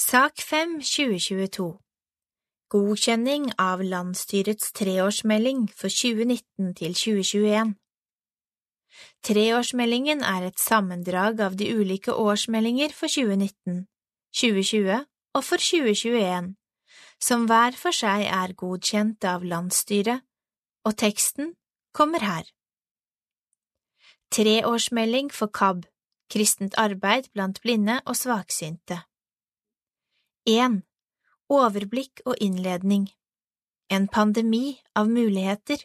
[0.00, 1.64] Sak 5 2022
[2.72, 7.74] Godkjenning av landsstyrets treårsmelding for 2019 til 2021
[9.28, 13.84] Treårsmeldingen er et sammendrag av de ulike årsmeldinger for 2019,
[14.40, 15.04] 2020
[15.36, 16.48] og for 2021,
[17.20, 20.24] som hver for seg er godkjent av landsstyret,
[20.88, 21.52] og teksten
[21.92, 22.48] kommer her.
[24.32, 25.84] Treårsmelding for KAB,
[26.32, 29.02] kristent arbeid blant blinde og svaksynte.
[30.48, 30.80] 1.
[31.52, 33.10] Overblikk og innledning
[33.92, 35.82] En pandemi av muligheter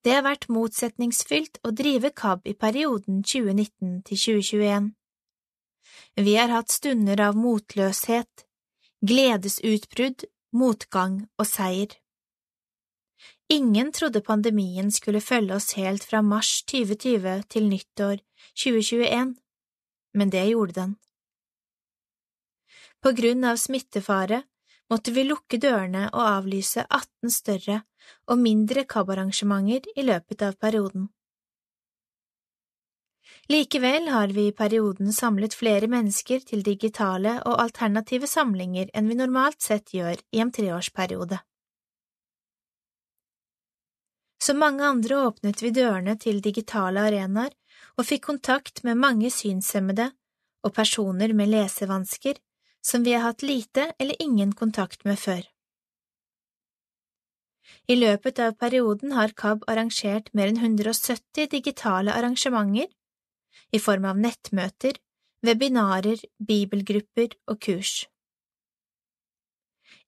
[0.00, 4.88] Det har vært motsetningsfylt å drive KAB i perioden 2019 til 2021.
[6.16, 8.46] Vi har hatt stunder av motløshet,
[9.04, 10.24] gledesutbrudd,
[10.56, 11.92] motgang og seier.
[13.52, 18.16] Ingen trodde pandemien skulle følge oss helt fra mars 2020 til nyttår
[18.56, 19.36] 2021,
[20.16, 21.00] men det gjorde den.
[23.02, 24.42] På grunn av smittefare
[24.90, 27.80] måtte vi lukke dørene og avlyse 18 større
[28.30, 31.08] og mindre KAB-arrangementer i løpet av perioden.
[33.50, 39.18] Likevel har vi i perioden samlet flere mennesker til digitale og alternative samlinger enn vi
[39.18, 41.40] normalt sett gjør i en treårsperiode.
[44.42, 47.50] Som mange andre åpnet vi dørene til digitale arenaer
[47.98, 50.08] og fikk kontakt med mange synshemmede
[50.62, 52.38] og personer med lesevansker
[52.82, 55.42] som vi har hatt lite eller ingen kontakt med før.
[57.88, 62.90] I løpet av perioden har KAB arrangert mer enn 170 digitale arrangementer
[63.72, 64.98] i form av nettmøter,
[65.42, 67.94] webinarer, bibelgrupper og kurs.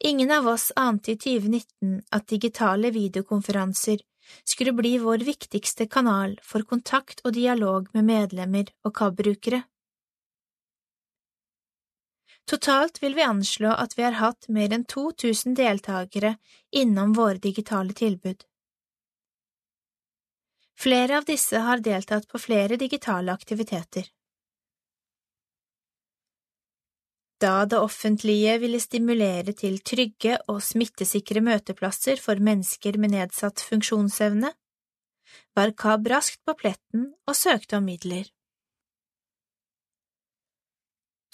[0.04, 4.02] Ingen av oss ante i 2019 at digitale videokonferanser
[4.44, 9.62] skulle bli vår viktigste kanal for kontakt og dialog med medlemmer og KAB-brukere.
[12.44, 16.34] Totalt vil vi anslå at vi har hatt mer enn 2000 deltakere
[16.70, 18.44] innom våre digitale tilbud.
[20.76, 24.10] Flere av disse har deltatt på flere digitale aktiviteter.
[27.40, 34.52] Da det offentlige ville stimulere til trygge og smittesikre møteplasser for mennesker med nedsatt funksjonsevne,
[35.56, 38.28] var KAB raskt på pletten og søkte om midler.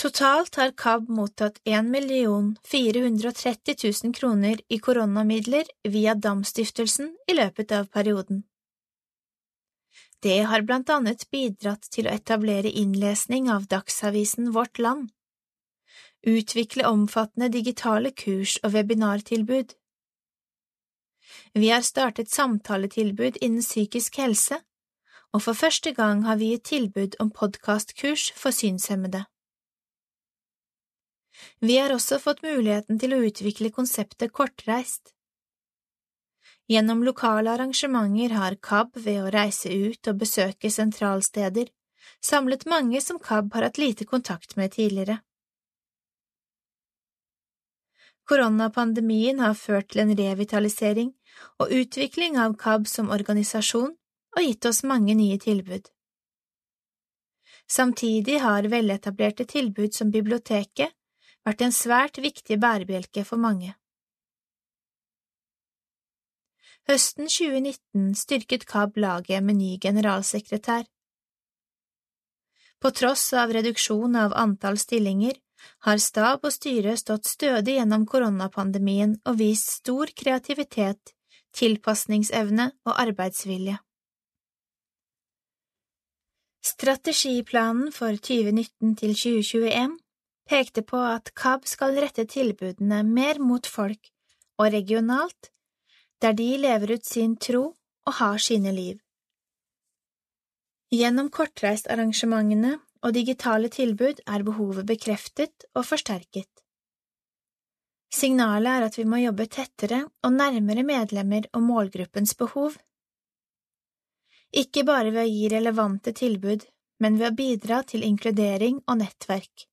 [0.00, 1.88] Totalt har KAB mottatt 1
[2.64, 3.74] 430
[4.04, 8.38] 000 kroner i koronamidler via Dam-stiftelsen i løpet av perioden.
[10.24, 15.10] Det har blant annet bidratt til å etablere innlesning av dagsavisen Vårt Land,
[16.24, 19.74] utvikle omfattende digitale kurs og webinartilbud.
[21.52, 24.62] Vi har startet samtaletilbud innen psykisk helse,
[25.36, 29.26] og for første gang har vi gitt tilbud om podkastkurs for synshemmede.
[31.60, 35.14] Vi har også fått muligheten til å utvikle konseptet kortreist.
[36.70, 41.72] Gjennom lokale arrangementer har KAB ved å reise ut og besøke sentralsteder
[42.24, 45.18] samlet mange som KAB har hatt lite kontakt med tidligere.
[48.30, 51.10] Koronapandemien har ført til en revitalisering
[51.58, 53.96] og utvikling av KAB som organisasjon
[54.36, 55.88] og gitt oss mange nye tilbud.
[57.70, 60.94] Samtidig har veletablerte tilbud som biblioteket
[61.46, 63.74] vært en svært viktig bærebjelke for mange.
[66.88, 70.88] Høsten 2019 styrket KAB laget med ny generalsekretær.
[72.80, 75.36] På tross av reduksjon av antall stillinger
[75.84, 81.12] har stab og styre stått stødig gjennom koronapandemien og vist stor kreativitet,
[81.56, 83.76] tilpasningsevne og arbeidsvilje.
[86.64, 89.98] Strategiplanen for 2019 til 2021
[90.50, 94.10] pekte på at KAB skal rette tilbudene mer mot folk
[94.60, 95.52] og regionalt,
[96.20, 98.98] der de lever ut sin tro og har sine liv.
[100.90, 102.74] Gjennom kortreistarrangementene
[103.06, 106.50] og digitale tilbud er behovet bekreftet og forsterket.
[108.10, 112.74] Signalet er at vi må jobbe tettere og nærmere medlemmer og målgruppens behov.
[114.50, 116.66] Ikke bare ved å gi relevante tilbud,
[116.98, 119.69] men ved å bidra til inkludering og nettverk.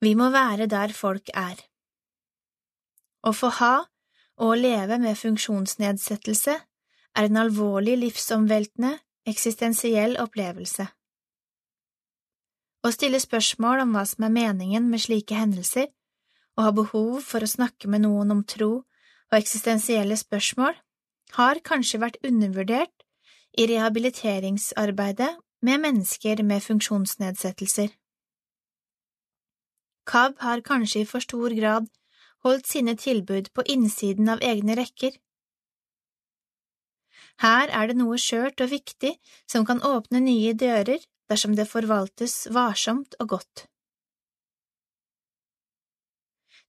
[0.00, 1.58] Vi må være der folk er.
[3.20, 3.74] Å få ha
[4.40, 6.54] og leve med funksjonsnedsettelse
[7.16, 8.94] er en alvorlig livsomveltende,
[9.28, 10.86] eksistensiell opplevelse.
[12.80, 15.90] Å stille spørsmål om hva som er meningen med slike hendelser,
[16.56, 20.72] og ha behov for å snakke med noen om tro og eksistensielle spørsmål,
[21.36, 23.04] har kanskje vært undervurdert
[23.60, 25.30] i rehabiliteringsarbeidet
[25.62, 27.92] med mennesker med funksjonsnedsettelser.
[30.10, 31.86] KAB har kanskje i for stor grad
[32.44, 35.14] holdt sine tilbud på innsiden av egne rekker.
[37.40, 39.14] Her er det noe skjørt og viktig
[39.48, 43.66] som kan åpne nye dører dersom det forvaltes varsomt og godt.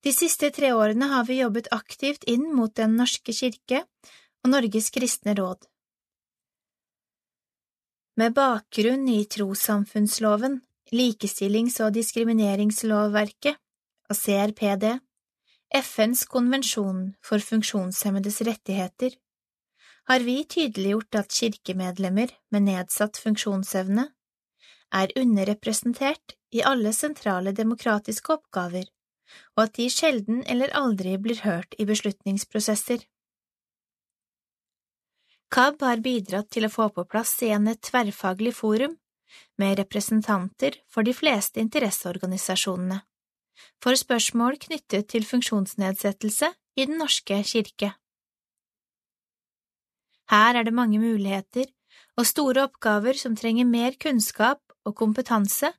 [0.01, 3.83] De siste tre årene har vi jobbet aktivt inn mot Den norske kirke
[4.41, 5.67] og Norges kristne råd.
[8.17, 13.59] Med bakgrunn i trossamfunnsloven, likestillings- og diskrimineringslovverket
[14.09, 14.87] og CRPD,
[15.71, 19.15] FNs konvensjon for funksjonshemmedes rettigheter,
[20.09, 24.09] har vi tydeliggjort at kirkemedlemmer med nedsatt funksjonsevne
[24.91, 28.89] er underrepresentert i alle sentrale demokratiske oppgaver,
[29.55, 33.05] og at de sjelden eller aldri blir hørt i beslutningsprosesser.
[35.51, 38.97] KAB har bidratt til å få på plass igjen et tverrfaglig forum
[39.57, 43.01] med representanter for de fleste interesseorganisasjonene,
[43.83, 47.93] for spørsmål knyttet til funksjonsnedsettelse i Den norske kirke.
[50.31, 51.67] Her er det mange muligheter
[52.17, 55.73] og store oppgaver som trenger mer kunnskap og kompetanse,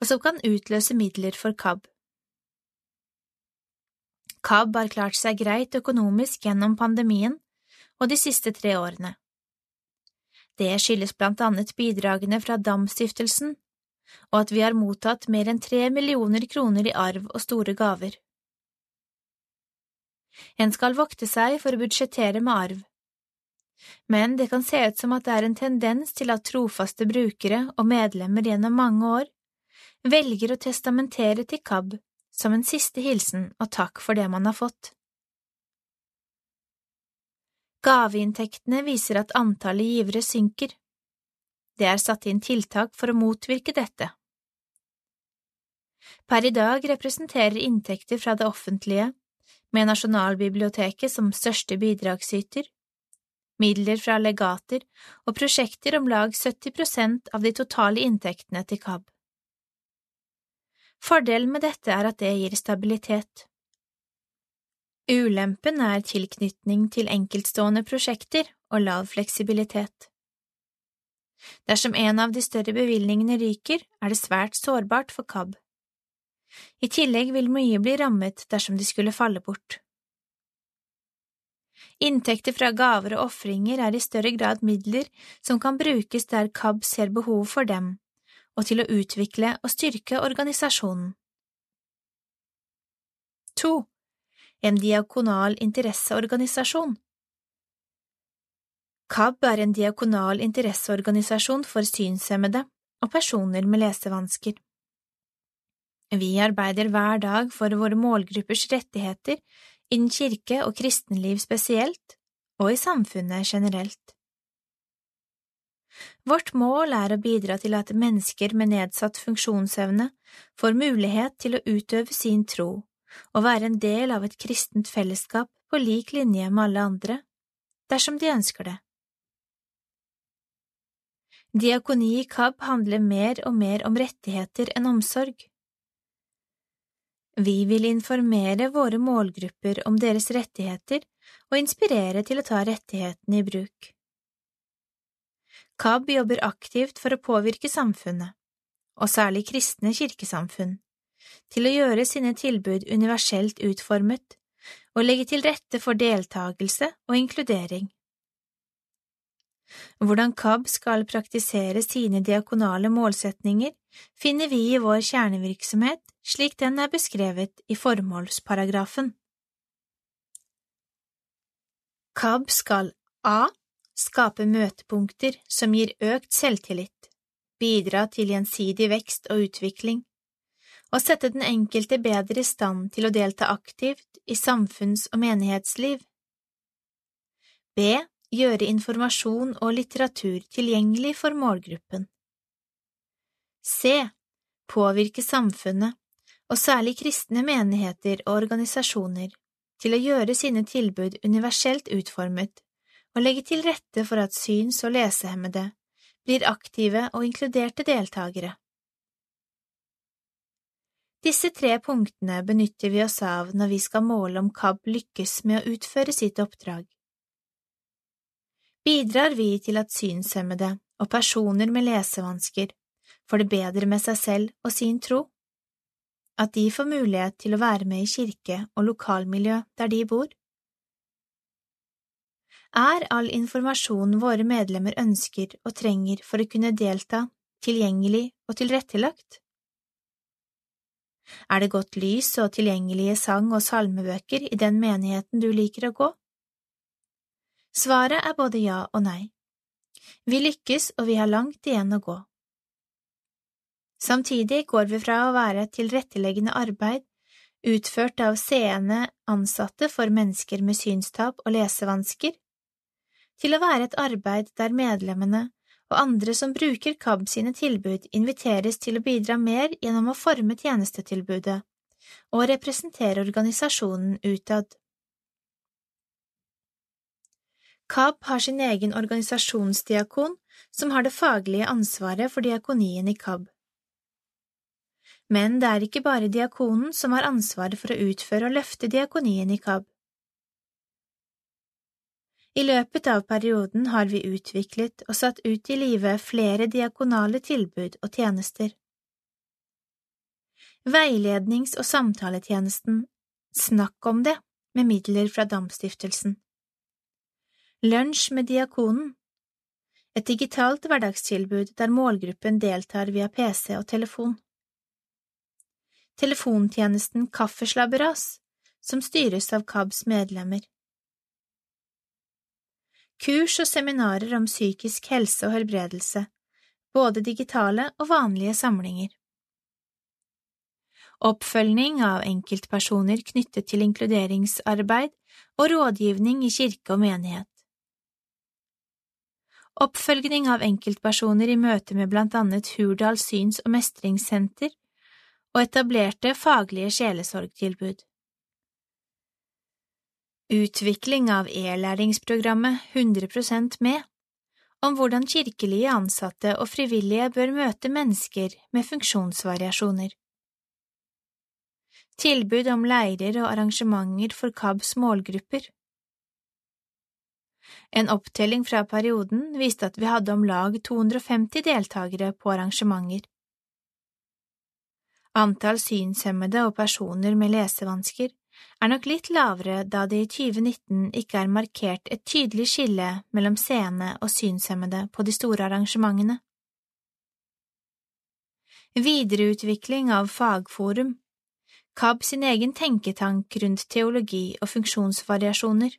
[0.00, 1.86] og som kan utløse midler for KAB.
[4.46, 7.36] KAB har klart seg greit økonomisk gjennom pandemien,
[7.98, 9.16] og de siste tre årene.
[10.58, 13.54] Det skyldes blant annet bidragene fra Dam-stiftelsen,
[14.32, 18.16] og at vi har mottatt mer enn tre millioner kroner i arv og store gaver.
[20.58, 22.84] En skal vokte seg for å budsjettere med arv,
[24.06, 27.64] men det kan se ut som at det er en tendens til at trofaste brukere
[27.76, 29.28] og medlemmer gjennom mange år
[30.08, 31.98] velger å testamentere til KAB
[32.34, 34.94] som en siste hilsen og takk for det man har fått.
[37.84, 40.72] Gaveinntektene viser at antallet givere synker.
[41.78, 44.10] Det er satt inn tiltak for å motvirke dette.
[46.28, 49.12] Per i dag representerer inntekter fra det offentlige,
[49.72, 52.64] med Nasjonalbiblioteket som største bidragsyter,
[53.60, 54.84] midler fra legater
[55.26, 59.04] og prosjekter om lag 70 prosent av de totale inntektene til KAB.
[61.04, 63.46] Fordelen med dette er at det gir stabilitet.
[65.08, 70.10] Ulempen er tilknytning til enkeltstående prosjekter og lav fleksibilitet.
[71.70, 75.56] Dersom en av de større bevilgningene ryker, er det svært sårbart for KAB.
[76.84, 79.80] I tillegg vil mye bli rammet dersom de skulle falle bort.
[82.04, 85.08] Inntekter fra gaver og ofringer er i større grad midler
[85.40, 87.94] som kan brukes der KAB ser behov for dem,
[88.60, 91.14] og til å utvikle og styrke organisasjonen.
[93.56, 93.78] 2
[94.62, 96.96] en diakonal interesseorganisasjon.
[99.08, 102.64] KAB er en diakonal interesseorganisasjon for synshemmede
[103.04, 104.58] og personer med lesevansker.
[106.18, 109.40] Vi arbeider hver dag for våre målgruppers rettigheter
[109.92, 112.16] innen kirke og kristenliv spesielt,
[112.58, 114.14] og i samfunnet generelt.
[116.28, 120.10] Vårt mål er å bidra til at mennesker med nedsatt funksjonsevne
[120.58, 122.82] får mulighet til å utøve sin tro
[123.34, 127.18] å være en del av et kristent fellesskap på lik linje med alle andre,
[127.90, 128.78] dersom de ønsker det.
[131.58, 135.46] Diakoni i KAB handler mer og mer om rettigheter enn omsorg.
[137.38, 141.04] Vi vil informere våre målgrupper om deres rettigheter
[141.50, 143.92] og inspirere til å ta rettighetene i bruk.
[145.78, 148.34] KAB jobber aktivt for å påvirke samfunnet,
[148.98, 150.76] og særlig kristne kirkesamfunn,
[151.52, 154.38] til å gjøre sine tilbud universelt utformet
[154.96, 157.88] og legge til rette for deltakelse og inkludering.
[160.00, 163.74] Hvordan KAB skal praktisere sine diakonale målsetninger,
[164.16, 169.12] finner vi i vår kjernevirksomhet slik den er beskrevet i formålsparagrafen.
[172.18, 172.92] KAB skal
[173.24, 173.48] a.
[173.98, 177.10] skape møtepunkter som gir økt selvtillit,
[177.58, 180.02] bidra til gjensidig vekst og utvikling,
[180.94, 186.04] og sette den enkelte bedre i stand til å delta aktivt i samfunns- og menighetsliv.
[187.76, 187.98] B.
[188.28, 192.04] Gjøre informasjon og litteratur tilgjengelig for målgruppen.
[193.64, 194.08] C.
[194.68, 195.96] Påvirke samfunnet,
[196.48, 199.32] og særlig kristne menigheter og organisasjoner,
[199.80, 202.62] til å gjøre sine tilbud universelt utformet
[203.16, 205.70] og legge til rette for at syns- og lesehemmede
[206.26, 208.56] blir aktive og inkluderte deltakere.
[211.24, 215.60] Disse tre punktene benytter vi oss av når vi skal måle om KAB lykkes med
[215.60, 216.84] å utføre sitt oppdrag.
[218.86, 222.70] Bidrar vi til at synshemmede og personer med lesevansker
[223.28, 225.26] får det bedre med seg selv og sin tro?
[226.38, 230.28] at de får mulighet til å være med i kirke og lokalmiljø der de bor?
[232.78, 237.24] Er all informasjon våre medlemmer ønsker og trenger for å kunne delta,
[237.64, 239.40] tilgjengelig og tilrettelagt?
[241.48, 245.94] Er det godt lys og tilgjengelige sang- og salmebøker i den menigheten du liker å
[245.96, 246.08] gå?
[247.74, 249.30] Svaret er både ja og nei.
[250.26, 252.16] Vi lykkes, og vi har langt igjen å gå.
[253.98, 257.04] Samtidig går vi fra å være et tilretteleggende arbeid
[257.66, 262.36] utført av seende ansatte for mennesker med synstap og lesevansker,
[263.38, 265.48] til å være et arbeid der medlemmene
[265.88, 270.56] og andre som bruker KAB sine tilbud, inviteres til å bidra mer gjennom å forme
[270.58, 271.62] tjenestetilbudet
[272.36, 274.68] og representere organisasjonen utad.
[277.88, 280.36] KAB har sin egen organisasjonsdiakon
[280.70, 283.46] som har det faglige ansvaret for diakonien i KAB.
[285.32, 289.50] Men det er ikke bare diakonen som har ansvaret for å utføre og løfte diakonien
[289.52, 289.88] i KAB.
[292.58, 297.98] I løpet av perioden har vi utviklet og satt ut i livet flere diakonale tilbud
[298.02, 298.72] og tjenester.
[300.88, 303.04] Veilednings- og samtaletjenesten
[303.58, 304.34] Snakk om det
[304.74, 306.34] med midler fra Damstiftelsen.
[307.86, 309.12] Lunsj med diakonen
[310.18, 314.34] Et digitalt hverdagstilbud der målgruppen deltar via PC og telefon.
[316.18, 318.40] Telefontjenesten Kaffeslabberas,
[318.82, 320.66] som styres av KABs medlemmer
[323.22, 326.24] kurs og seminarer om psykisk helse og helbredelse,
[326.94, 329.12] både digitale og vanlige samlinger.
[331.18, 335.10] Oppfølging av enkeltpersoner knyttet til inkluderingsarbeid
[335.58, 337.48] og rådgivning i kirke og menighet.
[339.82, 344.72] Oppfølging av enkeltpersoner i møte med blant annet Hurdal syns- og mestringssenter
[345.54, 348.02] og etablerte faglige sjelesorgtilbud.
[350.50, 354.02] Utvikling av e-læringsprogrammet 100% med,
[354.80, 360.14] om hvordan kirkelige ansatte og frivillige bør møte mennesker med funksjonsvariasjoner.
[362.16, 365.68] Tilbud om leirer og arrangementer for KABs målgrupper.
[367.92, 373.28] En opptelling fra perioden viste at vi hadde om lag 250 deltakere på arrangementer.
[375.36, 378.32] Antall synshemmede og personer med lesevansker
[378.80, 383.56] er nok litt lavere da det i 2019 ikke er markert et tydelig skille mellom
[383.56, 386.40] seende og synshemmede på de store arrangementene.
[388.98, 391.16] Videreutvikling av fagforum
[391.98, 395.96] KAB sin egen tenketank rundt teologi og funksjonsvariasjoner.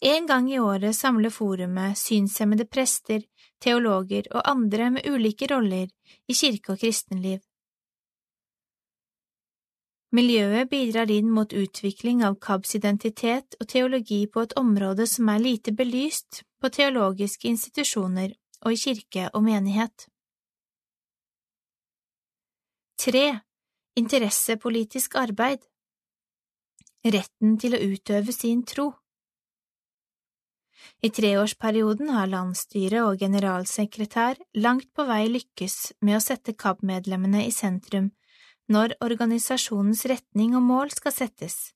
[0.00, 3.20] En gang i året samler forumet synshemmede prester,
[3.60, 5.90] teologer og andre med ulike roller
[6.26, 7.42] i kirke og kristenliv.
[10.12, 15.40] Miljøet bidrar inn mot utvikling av KABs identitet og teologi på et område som er
[15.40, 20.04] lite belyst på teologiske institusjoner og i kirke og menighet.
[23.00, 23.24] 3.
[23.96, 25.64] Interessepolitisk arbeid
[27.02, 28.90] Retten til å utøve sin tro
[31.00, 37.50] I treårsperioden har landsstyret og generalsekretær langt på vei lykkes med å sette KAB-medlemmene i
[37.50, 38.12] sentrum
[38.68, 41.72] når organisasjonens retning og mål skal settes.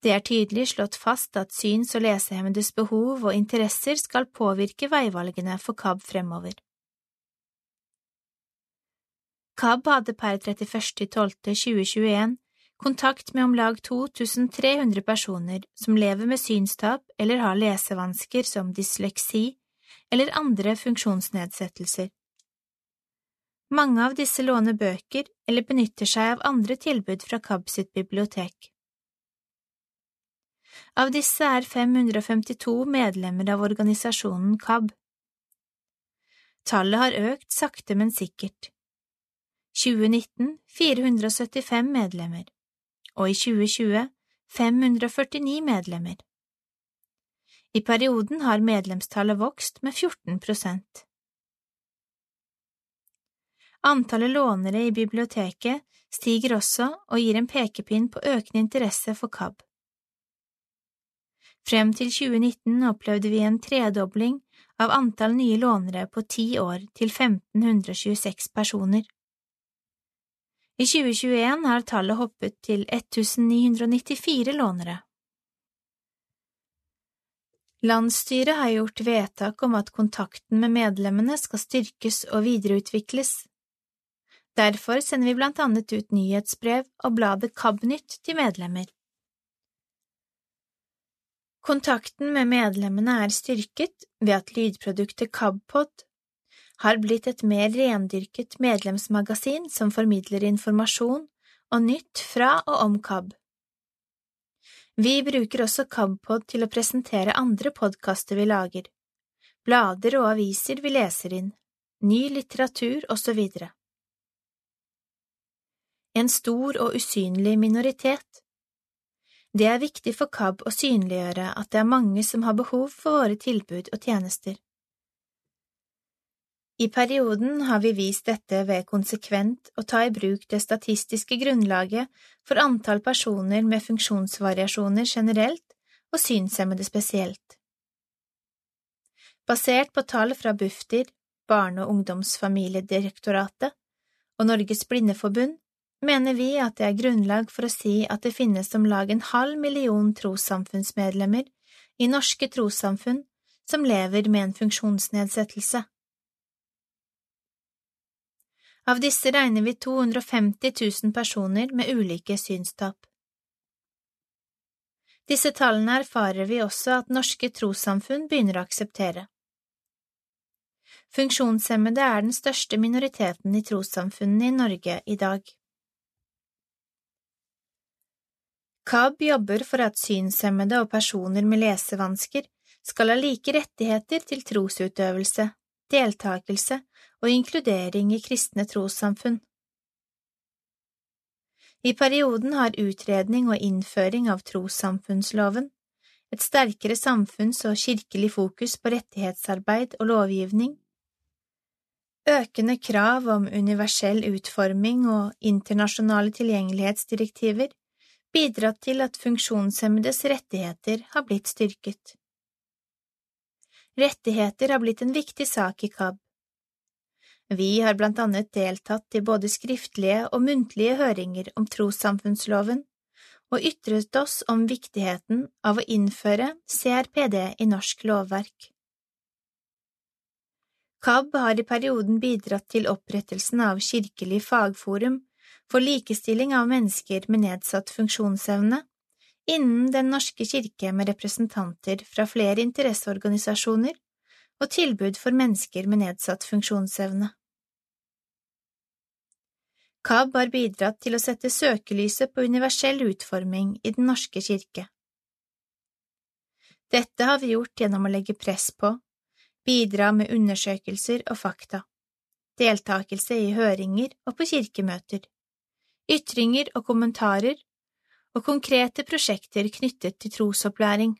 [0.00, 5.58] Det er tydelig slått fast at syns- og lesehemmedes behov og interesser skal påvirke veivalgene
[5.60, 6.54] for KAB fremover.
[9.60, 12.38] KAB hadde per 31.12.2021
[12.80, 19.58] kontakt med om lag 2300 personer som lever med synstap eller har lesevansker som dysleksi
[20.10, 22.08] eller andre funksjonsnedsettelser.
[23.70, 28.72] Mange av disse låner bøker eller benytter seg av andre tilbud fra KAB sitt bibliotek.
[30.98, 34.90] Av disse er 552 medlemmer av organisasjonen KAB.
[36.66, 38.72] Tallet har økt sakte, men sikkert.
[39.78, 42.48] 2019 475 medlemmer,
[43.14, 44.10] og i 2020
[44.50, 46.18] 549 medlemmer.
[47.72, 51.04] I perioden har medlemstallet vokst med 14 prosent.
[53.82, 55.82] Antallet lånere i biblioteket
[56.12, 59.62] stiger også og gir en pekepinn på økende interesse for KAB.
[61.68, 64.40] Frem til 2019 opplevde vi en tredobling
[64.80, 69.04] av antall nye lånere på ti år til 1526 personer.
[70.80, 74.96] I 2021 har tallet hoppet til 1994 lånere.
[77.84, 83.30] Landsstyret har gjort vedtak om at kontakten med medlemmene skal styrkes og videreutvikles.
[84.60, 88.88] Derfor sender vi blant annet ut nyhetsbrev og bladet KAB-nytt til medlemmer.
[91.64, 96.04] Kontakten med medlemmene er styrket ved at lydproduktet KABpod
[96.84, 101.26] har blitt et mer rendyrket medlemsmagasin som formidler informasjon
[101.70, 103.34] og nytt fra og om KAB.
[105.00, 108.88] Vi bruker også KABpod til å presentere andre podkaster vi lager,
[109.64, 111.52] blader og aviser vi leser inn,
[112.04, 113.44] ny litteratur osv.
[116.14, 118.40] En stor og usynlig minoritet
[119.52, 123.18] det er viktig for KAB å synliggjøre at det er mange som har behov for
[123.18, 124.54] våre tilbud og tjenester.
[126.80, 132.08] I perioden har vi vist dette ved konsekvent å ta i bruk det statistiske grunnlaget
[132.46, 135.76] for antall personer med funksjonsvariasjoner generelt
[136.14, 137.58] og synshemmede spesielt.
[139.44, 141.10] Basert på tall fra Bufdir,
[141.50, 143.74] Barne- og ungdomsfamiliedirektoratet
[144.38, 145.58] og Norges Blindeforbund
[146.02, 149.22] mener vi at det er grunnlag for å si at det finnes om lag en
[149.32, 151.44] halv million trossamfunnsmedlemmer
[152.00, 153.22] i norske trossamfunn
[153.70, 155.84] som lever med en funksjonsnedsettelse.
[158.90, 160.72] Av disse regner vi 250
[161.04, 162.96] 000 personer med ulike synstap.
[165.28, 169.28] Disse tallene erfarer vi også at norske trossamfunn begynner å akseptere.
[171.14, 175.42] Funksjonshemmede er den største minoriteten i trossamfunnene i Norge i dag.
[178.90, 182.48] KAB jobber for at synshemmede og personer med lesevansker
[182.82, 185.44] skal ha like rettigheter til trosutøvelse,
[185.94, 186.80] deltakelse
[187.22, 189.38] og inkludering i kristne trossamfunn.
[191.86, 195.70] I perioden har utredning og innføring av trossamfunnsloven,
[196.34, 200.74] et sterkere samfunns- og kirkelig fokus på rettighetsarbeid og lovgivning,
[202.28, 207.70] økende krav om universell utforming og internasjonale tilgjengelighetsdirektiver
[208.34, 212.16] bidratt til at funksjonshemmedes rettigheter har blitt styrket.
[213.98, 216.18] Rettigheter har blitt en viktig sak i KAB.
[217.50, 222.84] Vi har blant annet deltatt i både skriftlige og muntlige høringer om trossamfunnsloven
[223.50, 228.70] og ytret oss om viktigheten av å innføre CRPD i norsk lovverk.
[231.02, 235.18] KAB har i perioden bidratt til opprettelsen av Kirkelig fagforum
[235.70, 238.82] for likestilling av mennesker med nedsatt funksjonsevne
[239.50, 243.94] innen Den norske kirke med representanter fra flere interesseorganisasjoner
[244.60, 247.30] og tilbud for mennesker med nedsatt funksjonsevne.
[250.06, 254.86] KAB har bidratt til å sette søkelyset på universell utforming i Den norske kirke.
[256.90, 258.94] Dette har vi gjort gjennom å legge press på,
[259.66, 261.84] bidra med undersøkelser og fakta,
[262.58, 265.28] deltakelse i høringer og på kirkemøter
[266.10, 267.56] ytringer og kommentarer,
[268.34, 271.16] og konkrete prosjekter knyttet til trosopplæring.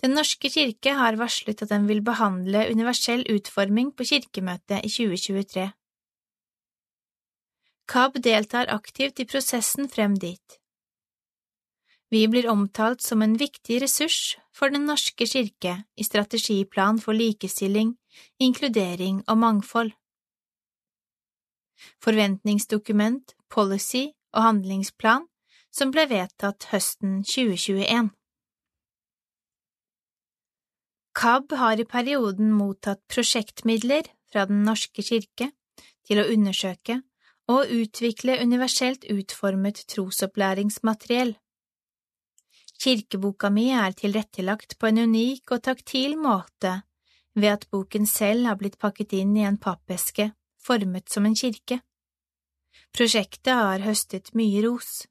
[0.00, 5.66] Den norske kirke har varslet at den vil behandle universell utforming på kirkemøtet i 2023.
[7.90, 10.56] KAB deltar aktivt i prosessen frem dit.
[12.10, 17.94] Vi blir omtalt som en viktig ressurs for Den norske kirke i strategiplan for likestilling,
[18.40, 19.92] inkludering og mangfold
[22.04, 25.26] forventningsdokument, policy og handlingsplan
[25.74, 28.10] som ble vedtatt høsten 2021.
[31.20, 35.50] KAB har i perioden mottatt prosjektmidler fra Den norske kirke
[36.06, 37.00] til å undersøke
[37.50, 41.34] og utvikle universelt utformet trosopplæringsmateriell.
[42.80, 46.78] Kirkeboka mi er tilrettelagt på en unik og taktil måte
[47.34, 51.80] ved at boken selv har blitt pakket inn i en pappeske formet som en kirke.
[52.96, 55.06] Prosjektet har høstet mye ros.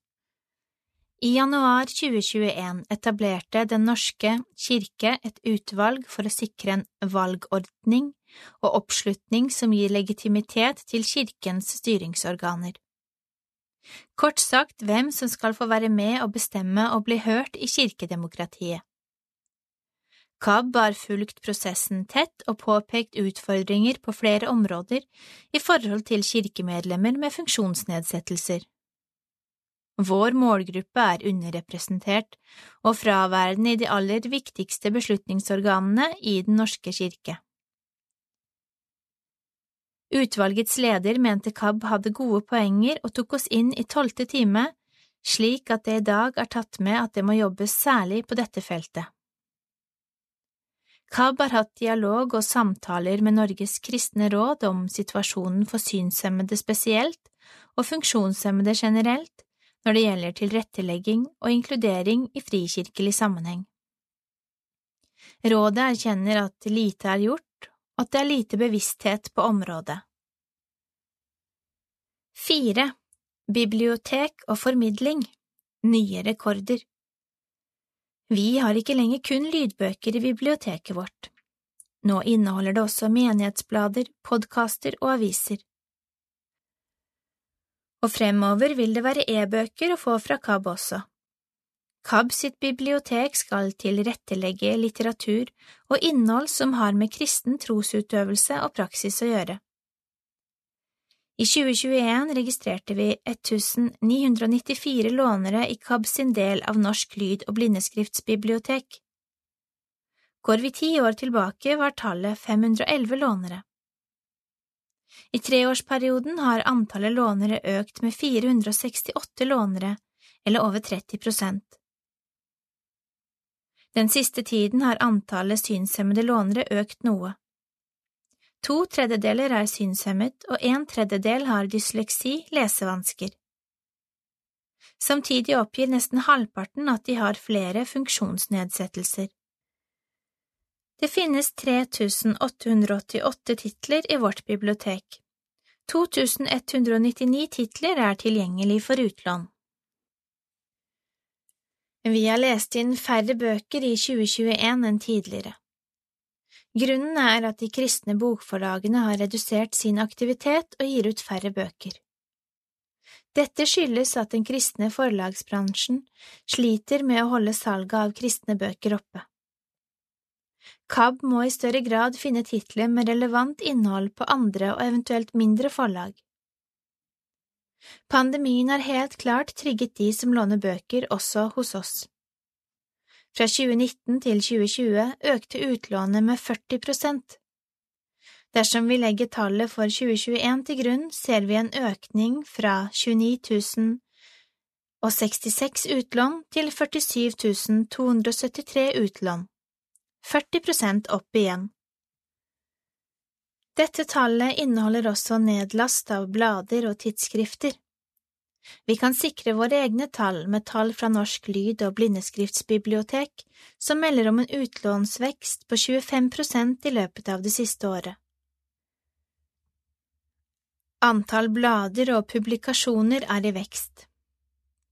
[1.19, 8.13] I januar 2021 etablerte Den norske kirke et utvalg for å sikre en valgordning
[8.62, 12.77] og oppslutning som gir legitimitet til kirkens styringsorganer.
[14.15, 18.85] Kort sagt hvem som skal få være med og bestemme og bli hørt i kirkedemokratiet.
[20.39, 25.04] KAB har fulgt prosessen tett og påpekt utfordringer på flere områder
[25.52, 28.63] i forhold til kirkemedlemmer med funksjonsnedsettelser.
[29.99, 32.38] Vår målgruppe er underrepresentert
[32.88, 37.36] og fraværende i de aller viktigste beslutningsorganene i Den norske kirke.
[40.15, 44.69] Utvalgets leder mente KAB hadde gode poenger og tok oss inn i tolvte time,
[45.21, 48.63] slik at det i dag er tatt med at det må jobbes særlig på dette
[48.63, 49.12] feltet.
[51.09, 57.31] KAB har hatt dialog og samtaler med Norges kristne råd om situasjonen for synshemmede spesielt
[57.77, 59.45] og funksjonshemmede generelt
[59.85, 63.63] når det gjelder tilrettelegging og inkludering i frikirkelig sammenheng.
[65.49, 69.97] Rådet erkjenner at lite er gjort, og at det er lite bevissthet på området.
[72.35, 72.91] Fire.
[73.49, 75.23] Bibliotek og formidling
[75.89, 76.83] Nye rekorder
[78.29, 81.31] Vi har ikke lenger kun lydbøker i biblioteket vårt.
[82.05, 85.57] Nå inneholder det også menighetsblader, podkaster og aviser.
[88.05, 91.01] Og fremover vil det være e-bøker å få fra KAB også.
[92.07, 95.49] KAB sitt bibliotek skal tilrettelegge litteratur
[95.89, 99.57] og innhold som har med kristen trosutøvelse og praksis å gjøre.
[101.39, 108.97] I 2021 registrerte vi 1994 lånere i KAB sin del av Norsk lyd- og blindeskriftsbibliotek.
[110.41, 113.62] Går vi ti år tilbake, var tallet 511 lånere.
[115.32, 119.95] I treårsperioden har antallet lånere økt med 468 lånere,
[120.45, 121.80] eller over 30 prosent.
[123.95, 127.34] Den siste tiden har antallet synshemmede lånere økt noe.
[128.67, 133.29] To tredjedeler er synshemmet, og en tredjedel har dysleksi, lesevansker.
[134.99, 139.29] Samtidig oppgir nesten halvparten at de har flere funksjonsnedsettelser.
[140.99, 145.21] Det finnes 3888 titler i vårt bibliotek.
[145.91, 149.47] 2199 titler er tilgjengelig for utlån.
[152.03, 155.53] Vi har lest inn færre bøker i 2021 enn tidligere.
[156.79, 161.95] Grunnen er at de kristne bokforlagene har redusert sin aktivitet og gir ut færre bøker.
[163.35, 166.03] Dette skyldes at den kristne forlagsbransjen
[166.49, 169.25] sliter med å holde salget av kristne bøker oppe.
[170.89, 175.69] KAB må i større grad finne titler med relevant innhold på andre og eventuelt mindre
[175.73, 176.15] forlag.
[178.09, 181.93] Pandemien har helt klart trigget de som låner bøker også hos oss.
[183.35, 187.37] Fra 2019 til 2020 økte utlånet med 40 prosent.
[188.53, 193.99] Dersom vi legger tallet for 2021 til grunn, ser vi en økning fra 29
[195.05, 199.45] 066 utlån til 47 273 utlån,
[200.25, 201.69] 40 prosent opp igjen.
[203.79, 207.77] Dette tallet inneholder også nedlast av blader og tidsskrifter.
[208.86, 213.45] Vi kan sikre våre egne tall med tall fra Norsk lyd- og blindeskriftsbibliotek,
[213.77, 218.15] som melder om en utlånsvekst på 25 prosent i løpet av det siste året.
[221.05, 224.10] Antall blader og publikasjoner er i vekst.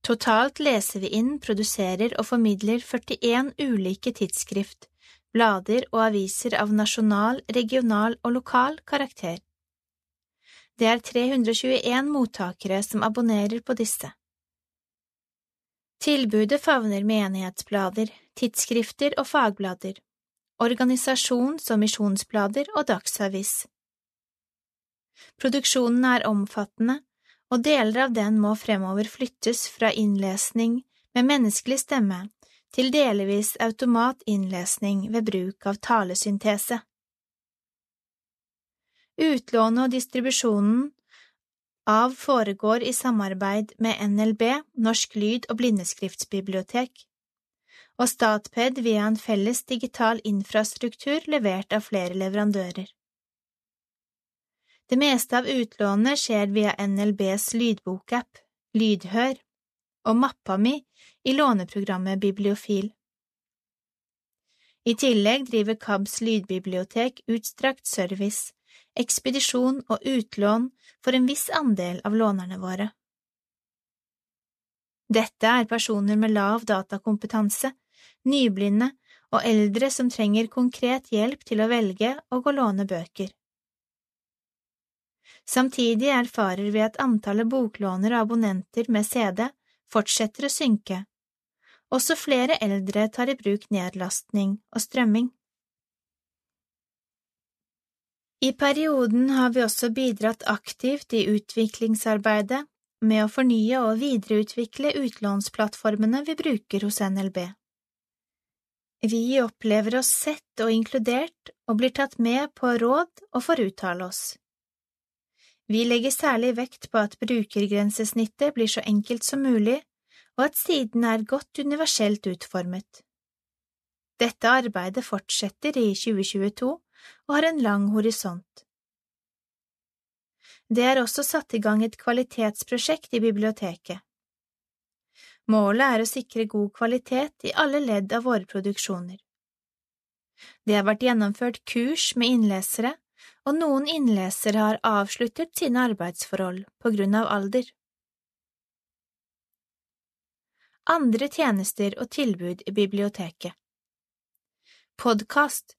[0.06, 4.88] Totalt leser vi inn, produserer og formidler 41 ulike tidsskrift,
[5.36, 9.36] blader og aviser av nasjonal, regional og lokal karakter.
[10.78, 14.12] Det er 321 mottakere som abonnerer på disse.
[15.98, 19.98] Tilbudet favner menighetsblader, tidsskrifter og fagblader,
[20.62, 23.66] organisasjons- og misjonsblader og dagsavis.
[25.42, 27.00] Produksjonen er omfattende,
[27.50, 30.82] og deler av den må fremover flyttes fra innlesning
[31.16, 32.20] med menneskelig stemme
[32.74, 36.82] til delvis automatinnlesning ved bruk av talesyntese.
[39.18, 40.90] Utlånet og distribusjonen
[41.90, 44.42] av foregår i samarbeid med NLB,
[44.78, 47.06] Norsk lyd- og blindeskriftsbibliotek,
[47.98, 52.86] og Statped via en felles digital infrastruktur levert av flere leverandører.
[54.88, 58.38] Det meste av utlånet skjer via NLBs lydbokapp,
[58.78, 59.34] Lydhør,
[60.06, 60.76] og mappa mi
[61.24, 62.92] i låneprogrammet Bibliofil.
[64.88, 68.54] I tillegg driver KABs lydbibliotek utstrakt service,
[68.98, 70.68] ekspedisjon og utlån
[71.04, 72.90] for en viss andel av lånerne våre.
[75.08, 77.72] Dette er personer med lav datakompetanse,
[78.28, 78.90] nyblinde
[79.32, 83.30] og eldre som trenger konkret hjelp til å velge og å låne bøker.
[85.48, 89.46] Samtidig erfarer vi at antallet boklånere og abonnenter med CD
[89.92, 91.04] fortsetter å synke.
[91.88, 95.30] Også flere eldre tar i bruk nedlastning og strømming.
[98.40, 102.60] I perioden har vi også bidratt aktivt i utviklingsarbeidet
[103.02, 107.40] med å fornye og videreutvikle utlånsplattformene vi bruker hos NLB.
[109.10, 114.06] Vi opplever oss sett og inkludert og blir tatt med på råd og får uttale
[114.06, 114.22] oss.
[115.68, 119.80] Vi legger særlig vekt på at brukergrensesnittet blir så enkelt som mulig,
[120.38, 123.02] og at siden er godt universelt utformet.
[124.18, 126.76] Dette arbeidet fortsetter i 2022
[127.28, 128.64] og har en lang horisont.
[130.68, 134.02] Det er også satt i gang et kvalitetsprosjekt i biblioteket.
[135.48, 139.16] Målet er å sikre god kvalitet i alle ledd av våre produksjoner.
[140.66, 142.92] Det har vært gjennomført kurs med innlesere,
[143.48, 147.64] og noen innlesere har avsluttet sine arbeidsforhold på grunn av alder.
[150.88, 153.56] Andre tjenester og tilbud i biblioteket
[154.98, 155.76] Podkast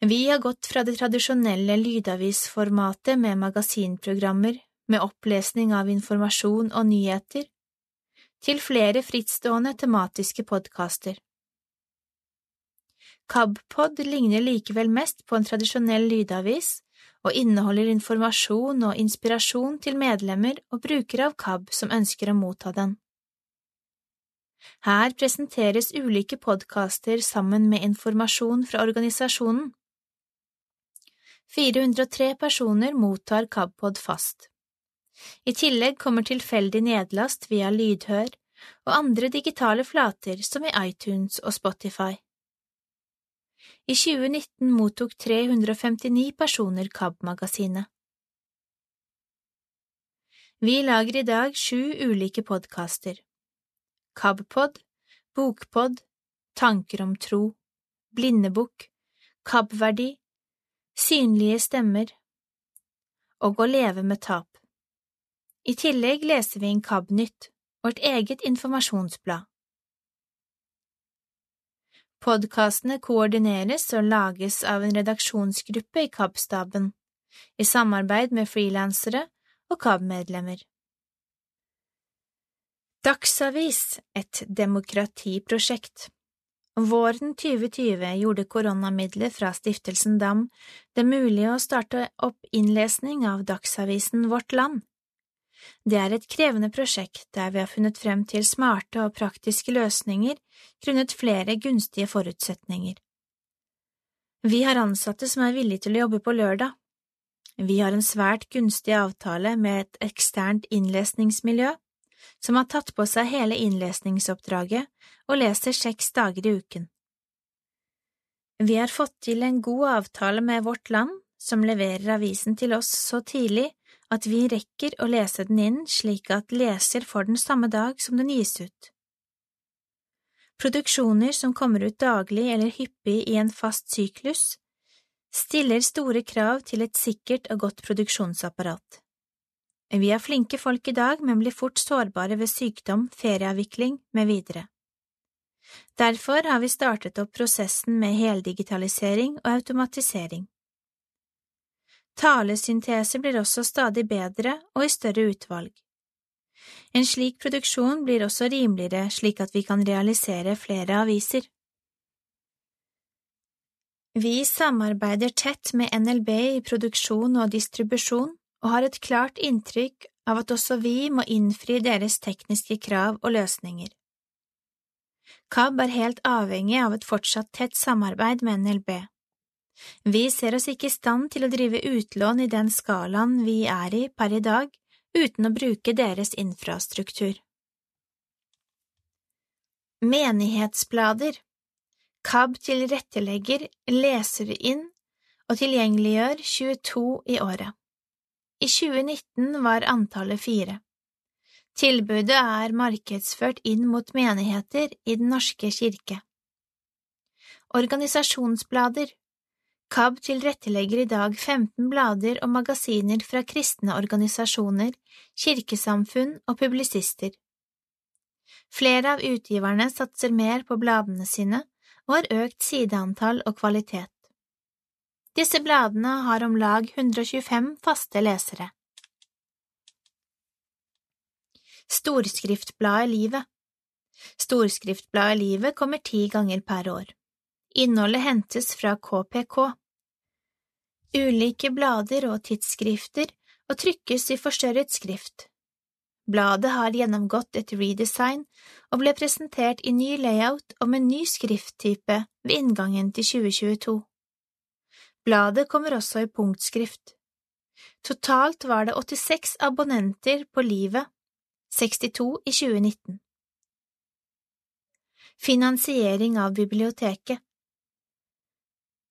[0.00, 4.58] Vi har gått fra det tradisjonelle lydavisformatet med magasinprogrammer
[4.88, 7.48] med opplesning av informasjon og nyheter,
[8.38, 11.18] til flere frittstående tematiske podkaster.
[13.28, 16.78] KABpod ligner likevel mest på en tradisjonell lydavis
[17.26, 22.70] og inneholder informasjon og inspirasjon til medlemmer og brukere av KAB som ønsker å motta
[22.72, 22.94] den.
[24.86, 29.72] Her presenteres ulike podkaster sammen med informasjon fra organisasjonen.
[31.54, 34.50] 403 personer mottar KABpod fast.
[35.44, 38.28] I tillegg kommer tilfeldig nedlast via lydhør
[38.86, 42.18] og andre digitale flater som i iTunes og Spotify.
[43.88, 47.88] I 2019 mottok 359 personer KAB-magasinet.
[50.60, 53.16] Vi lager i dag sju ulike podkaster.
[54.18, 54.80] KABpod,
[55.34, 56.00] Bokpod,
[56.58, 57.54] Tanker om tro,
[58.12, 58.90] Blindebukk,
[59.46, 60.10] KAB-verdi,
[60.98, 62.10] Synlige stemmer
[63.46, 64.48] og Å leve med tap.
[65.62, 67.52] I tillegg leser vi Inkab-nytt,
[67.86, 69.46] vårt eget informasjonsblad.
[72.18, 76.90] Podkastene koordineres og lages av en redaksjonsgruppe i KAB-staben,
[77.62, 79.28] i samarbeid med frilansere
[79.70, 80.66] og KAB-medlemmer.
[83.06, 86.10] Dagsavis, et demokratiprosjekt
[86.78, 90.44] Våren 2020 gjorde koronamidler fra Stiftelsen DAM
[90.94, 94.84] det mulig å starte opp innlesning av dagsavisen Vårt Land
[95.88, 100.38] det er et krevende prosjekt der vi har funnet frem til smarte og praktiske løsninger
[100.84, 102.96] grunnet flere gunstige forutsetninger.
[104.46, 106.76] Vi har ansatte som er villige til å jobbe på lørdag.
[107.58, 111.74] Vi har en svært gunstig avtale med et eksternt innlesningsmiljø
[112.44, 114.88] som har tatt på seg hele innlesningsoppdraget
[115.28, 116.88] og leser seks dager i uken.
[118.58, 122.90] Vi har fått til en god avtale med Vårt Land, som leverer avisen til oss
[122.90, 123.68] så tidlig
[124.10, 128.16] at vi rekker å lese den inn slik at leser får den samme dag som
[128.18, 128.92] den gis ut.
[130.58, 134.56] Produksjoner som kommer ut daglig eller hyppig i en fast syklus,
[135.30, 139.02] stiller store krav til et sikkert og godt produksjonsapparat.
[139.90, 144.66] Vi har flinke folk i dag, men blir fort sårbare ved sykdom, ferieavvikling med videre.
[145.94, 150.46] Derfor har vi startet opp prosessen med heldigitalisering og automatisering.
[152.18, 155.72] Talesyntese blir også stadig bedre og i større utvalg.
[156.92, 161.46] En slik produksjon blir også rimeligere slik at vi kan realisere flere aviser.
[164.18, 170.42] Vi samarbeider tett med NLB i produksjon og distribusjon og har et klart inntrykk av
[170.42, 173.88] at også vi må innfri deres tekniske krav og løsninger.
[175.52, 178.90] KAB er helt avhengig av et fortsatt tett samarbeid med NLB.
[180.04, 183.94] Vi ser oss ikke i stand til å drive utlån i den skalaen vi er
[183.94, 184.72] i per i dag,
[185.16, 187.38] uten å bruke deres infrastruktur.
[190.04, 191.38] Menighetsblader
[192.28, 194.84] KAB tilrettelegger, leser inn
[195.48, 197.77] og tilgjengeliggjør 22 i året.
[198.60, 200.80] I 2019 var antallet fire.
[201.78, 206.18] Tilbudet er markedsført inn mot menigheter i Den norske kirke.
[207.78, 209.12] Organisasjonsblader
[209.94, 214.90] KAB tilrettelegger i dag 15 blader og magasiner fra kristne organisasjoner,
[215.38, 217.30] kirkesamfunn og publisister.
[218.74, 221.62] Flere av utgiverne satser mer på bladene sine
[222.08, 224.10] og har økt sideantall og kvalitet.
[225.38, 228.72] Disse bladene har om lag 125 faste lesere.
[231.88, 233.46] Storskriftbladet Livet
[234.42, 237.12] Storskriftbladet Livet kommer ti ganger per år.
[237.74, 239.60] Innholdet hentes fra KPK.
[241.14, 243.30] Ulike blader og tidsskrifter
[243.70, 245.46] og trykkes i forstørret skrift.
[246.26, 248.42] Bladet har gjennomgått et redesign
[248.90, 254.00] og ble presentert i ny layout og med ny skrifttype ved inngangen til 2022.
[255.24, 257.14] Bladet kommer også i punktskrift.
[258.02, 261.06] Totalt var det 86 abonnenter på Livet,
[261.74, 263.18] 62 i 2019.
[265.38, 267.38] Finansiering av biblioteket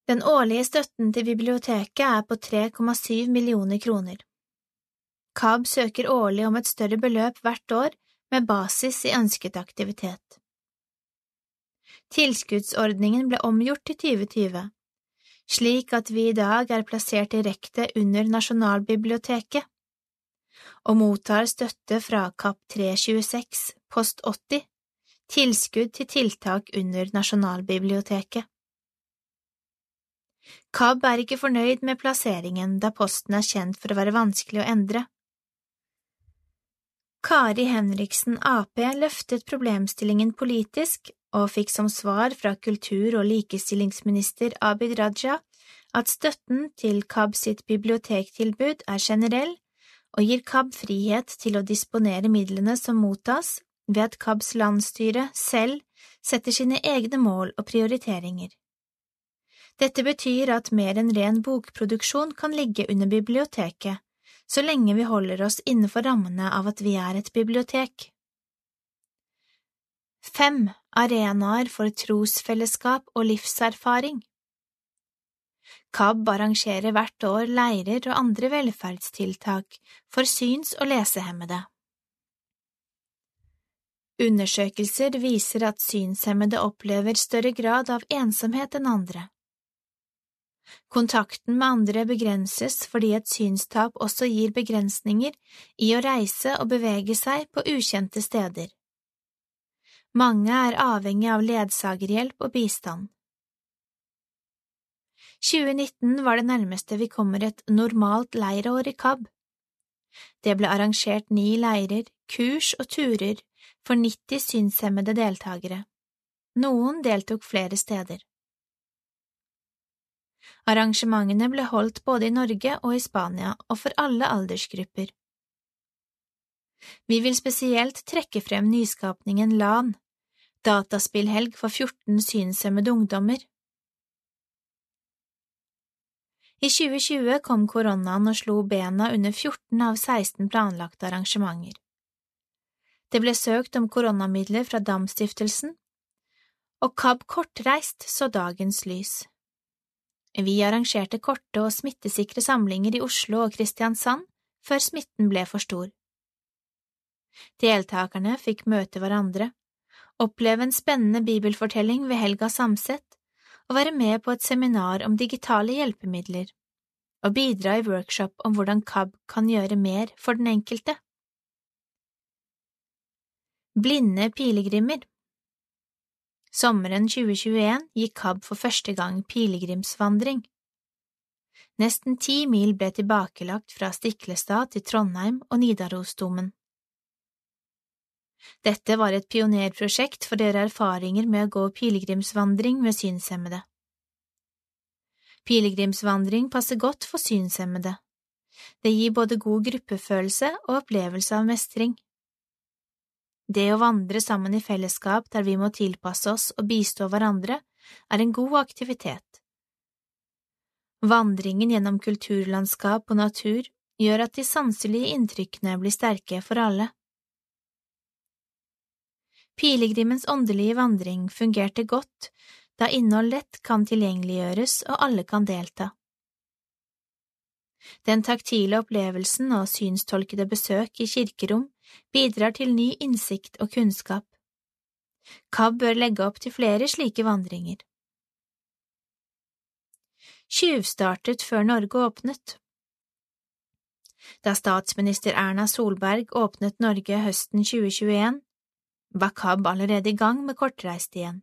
[0.08, 4.18] Den årlige støtten til biblioteket er på 3,7 millioner kroner.
[5.38, 7.96] KAB søker årlig om et større beløp hvert år
[8.32, 10.40] med basis i ønsket aktivitet.
[12.12, 14.64] Tilskuddsordningen ble omgjort til 2020,
[15.48, 19.68] slik at vi i dag er plassert direkte under Nasjonalbiblioteket
[20.88, 24.66] og mottar støtte fra KAP 326 post 80
[25.28, 28.46] Tilskudd til tiltak under Nasjonalbiblioteket.
[30.72, 34.68] KAB er ikke fornøyd med plasseringen da posten er kjent for å være vanskelig å
[34.72, 35.04] endre.
[37.28, 44.98] Kari Henriksen Ap løftet problemstillingen politisk og fikk som svar fra kultur- og likestillingsminister Abid
[45.00, 45.40] Raja
[45.94, 49.56] at støtten til KAB sitt bibliotektilbud er generell
[50.18, 55.82] og gir KAB frihet til å disponere midlene som mottas ved at KABs landsstyre selv
[56.24, 58.50] setter sine egne mål og prioriteringer.
[59.78, 64.02] Dette betyr at mer enn ren bokproduksjon kan ligge under biblioteket,
[64.48, 68.10] så lenge vi holder oss innenfor rammene av at vi er et bibliotek.
[70.22, 74.24] Fem arenaer for trosfellesskap og livserfaring
[75.96, 79.80] KAB arrangerer hvert år leirer og andre velferdstiltak
[80.14, 81.64] for syns- og lesehemmede.
[84.22, 89.28] Undersøkelser viser at synshemmede opplever større grad av ensomhet enn andre.
[90.92, 95.38] Kontakten med andre begrenses fordi et synstap også gir begrensninger
[95.86, 98.68] i å reise og bevege seg på ukjente steder.
[100.18, 103.10] Mange er avhengig av ledsagerhjelp og bistand.
[105.46, 109.28] 2019 var det nærmeste vi kommer et normalt leirår i KAB.
[110.42, 113.44] Det ble arrangert ni leirer, kurs og turer
[113.86, 115.84] for 90 synshemmede deltakere.
[116.58, 118.24] Noen deltok flere steder.
[120.68, 125.14] Arrangementene ble holdt både i Norge og i Spania, og for alle aldersgrupper.
[127.08, 129.94] Vi vil spesielt trekke frem nyskapningen LAN,
[130.68, 133.40] dataspillhelg for 14 synshemmede ungdommer.
[136.60, 141.76] I 2020 kom koronaen og slo bena under 14 av 16 planlagte arrangementer.
[143.14, 145.76] Det ble søkt om koronamidler fra Dam-stiftelsen,
[146.84, 149.14] og KAB Kortreist så dagens lys.
[150.38, 154.28] Vi arrangerte korte og smittesikre samlinger i Oslo og Kristiansand
[154.66, 155.88] før smitten ble for stor.
[157.62, 159.52] Deltakerne fikk møte hverandre,
[160.24, 163.18] oppleve en spennende bibelfortelling ved Helga Samset
[163.68, 166.48] og være med på et seminar om digitale hjelpemidler,
[167.24, 170.96] og bidra i workshop om hvordan KAB kan gjøre mer for den enkelte.
[173.78, 175.04] Blinde pilegrimer
[176.58, 180.40] Sommeren 2021 gikk KAB for første gang pilegrimsvandring.
[181.78, 186.54] Nesten ti mil ble tilbakelagt fra Stiklestad til Trondheim og Nidarosdomen.
[188.66, 193.62] Dette var et pionerprosjekt for dere erfaringer med å gå pilegrimsvandring med synshemmede.
[195.48, 197.96] Pilegrimsvandring passer godt for synshemmede.
[198.84, 201.96] Det gir både god gruppefølelse og opplevelse av mestring.
[203.48, 207.62] Det å vandre sammen i fellesskap der vi må tilpasse oss og bistå hverandre,
[208.12, 209.24] er en god aktivitet.
[211.08, 213.70] Vandringen gjennom kulturlandskap og natur
[214.02, 216.90] gjør at de sanselige inntrykkene blir sterke for alle.
[219.58, 222.32] Pilegrimens åndelige vandring fungerte godt,
[222.78, 225.92] da innhold lett kan tilgjengeliggjøres og alle kan delta.
[228.06, 231.68] Den taktile opplevelsen og synstolkede besøk i kirkerom
[232.14, 234.26] bidrar til ny innsikt og kunnskap.
[235.52, 237.82] KAB bør legge opp til flere slike vandringer.
[240.48, 242.58] Tjuvstartet før Norge åpnet
[244.46, 248.40] Da statsminister Erna Solberg åpnet Norge høsten 2021,
[249.20, 251.42] var KAB allerede i gang med kortreist igjen.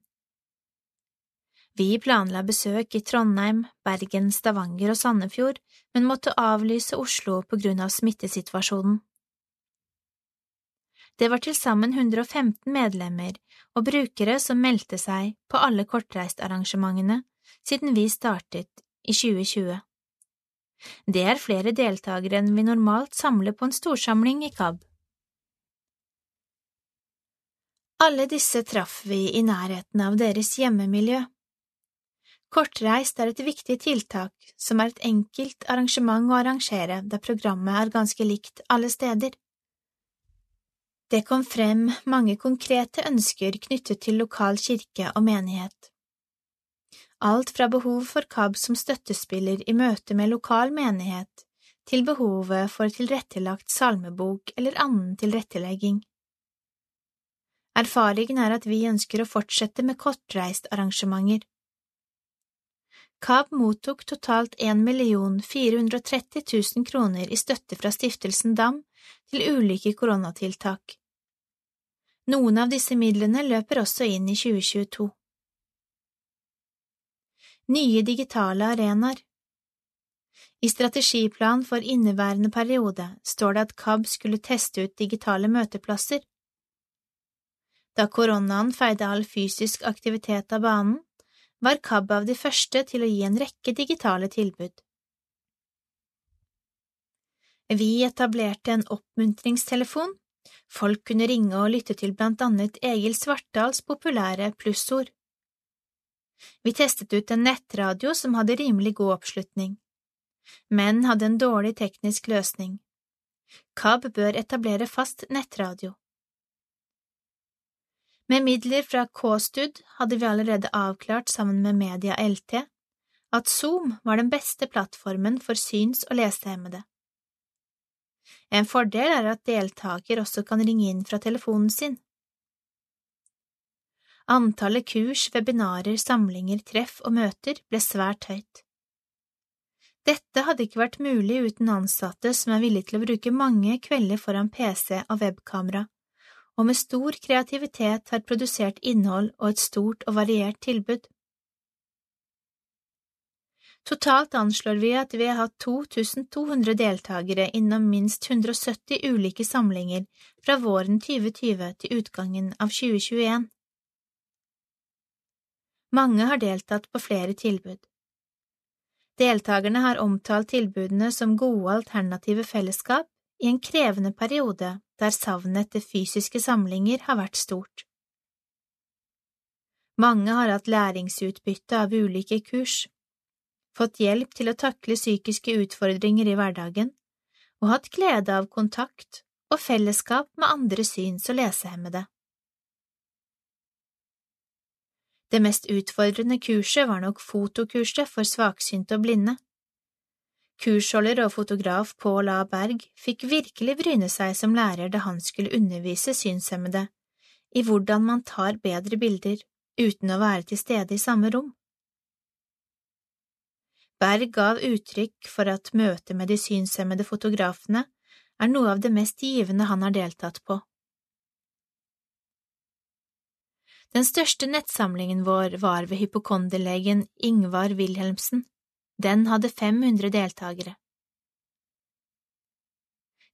[1.74, 5.58] Vi planla besøk i Trondheim, Bergen, Stavanger og Sandefjord,
[5.94, 9.00] men måtte avlyse Oslo på grunn av smittesituasjonen.
[11.18, 13.34] Det var til sammen 115 medlemmer
[13.74, 17.20] og brukere som meldte seg på alle kortreistarrangementene
[17.66, 18.70] siden vi startet
[19.02, 19.78] i 2020.
[21.06, 24.82] Det er flere deltakere enn vi normalt samler på en storsamling i KAB.
[28.04, 31.22] Alle disse traff vi i nærheten av deres hjemmemiljø.
[32.52, 37.94] Kortreist er et viktig tiltak som er et enkelt arrangement å arrangere der programmet er
[37.96, 39.32] ganske likt alle steder.
[41.08, 45.92] Det kom frem mange konkrete ønsker knyttet til lokal kirke og menighet.
[47.24, 51.46] Alt fra behov for KAB som støttespiller i møte med lokal menighet,
[51.88, 56.02] til behovet for tilrettelagt salmebok eller annen tilrettelegging.
[57.74, 61.42] Erfaringen er at vi ønsker å fortsette med kortreistarrangementer.
[63.24, 64.84] KAB mottok totalt 1
[65.42, 68.82] 430 000 kroner i støtte fra Stiftelsen DAM
[69.30, 70.98] til ulike koronatiltak.
[72.30, 75.08] Noen av disse midlene løper også inn i 2022.
[77.74, 79.22] Nye digitale arenaer
[80.60, 86.20] I strategiplan for inneværende periode står det at KAB skulle teste ut digitale møteplasser.
[87.94, 90.98] Da koronaen feide all fysisk aktivitet av banen,
[91.64, 94.74] var KAB av de første til å gi en rekke digitale tilbud.
[97.72, 100.12] Vi etablerte en oppmuntringstelefon.
[100.68, 105.08] Folk kunne ringe og lytte til blant annet Egil Svartdals populære plussord.
[106.66, 109.78] Vi testet ut en nettradio som hadde rimelig god oppslutning,
[110.68, 112.80] men hadde en dårlig teknisk løsning.
[113.78, 115.94] KAB bør etablere fast nettradio.
[118.28, 122.64] Med midler fra KSTUD hadde vi allerede avklart sammen med Media LT
[123.36, 126.82] at Zoom var den beste plattformen for syns- og lesehemmede.
[128.48, 131.98] En fordel er at deltaker også kan ringe inn fra telefonen sin.
[134.30, 138.62] Antallet kurs, webinarer, samlinger, treff og møter ble svært høyt.
[140.08, 144.20] Dette hadde ikke vært mulig uten ansatte som er villige til å bruke mange kvelder
[144.20, 145.84] foran PC og webkamera
[146.56, 151.08] og med stor kreativitet har produsert innhold og et stort og variert tilbud.
[153.84, 160.06] Totalt anslår vi at vi har hatt 2200 deltakere innom minst 170 ulike samlinger
[160.44, 163.50] fra våren 2020 til utgangen av 2021.
[165.94, 167.78] Mange har deltatt på flere tilbud.
[169.20, 173.06] Deltakerne har omtalt tilbudene som gode alternative fellesskap
[173.44, 177.86] i en krevende periode der savnet etter fysiske samlinger har vært stort.
[179.98, 182.88] Mange har hatt læringsutbytte av ulike kurs,
[183.78, 186.90] fått hjelp til å takle psykiske utfordringer i hverdagen
[187.62, 189.22] og hatt glede av kontakt
[189.54, 192.06] og fellesskap med andre syns- og lesehemmede.
[195.30, 199.36] Det mest utfordrende kurset var nok fotokurset for svaksynte og blinde.
[200.62, 202.42] Kursholder og fotograf Pål A.
[202.48, 206.86] Berg fikk virkelig bryne seg som lærer da han skulle undervise synshemmede
[207.54, 209.42] i hvordan man tar bedre bilder
[209.80, 211.52] uten å være til stede i samme rom.
[214.02, 217.84] Berg gav uttrykk for at møtet med de synshemmede fotografene
[218.42, 220.58] er noe av det mest givende han har deltatt på.
[223.94, 228.42] Den største nettsamlingen vår var ved hypokonderlegen Ingvar Wilhelmsen.
[228.96, 230.76] Den hadde 500 deltakere.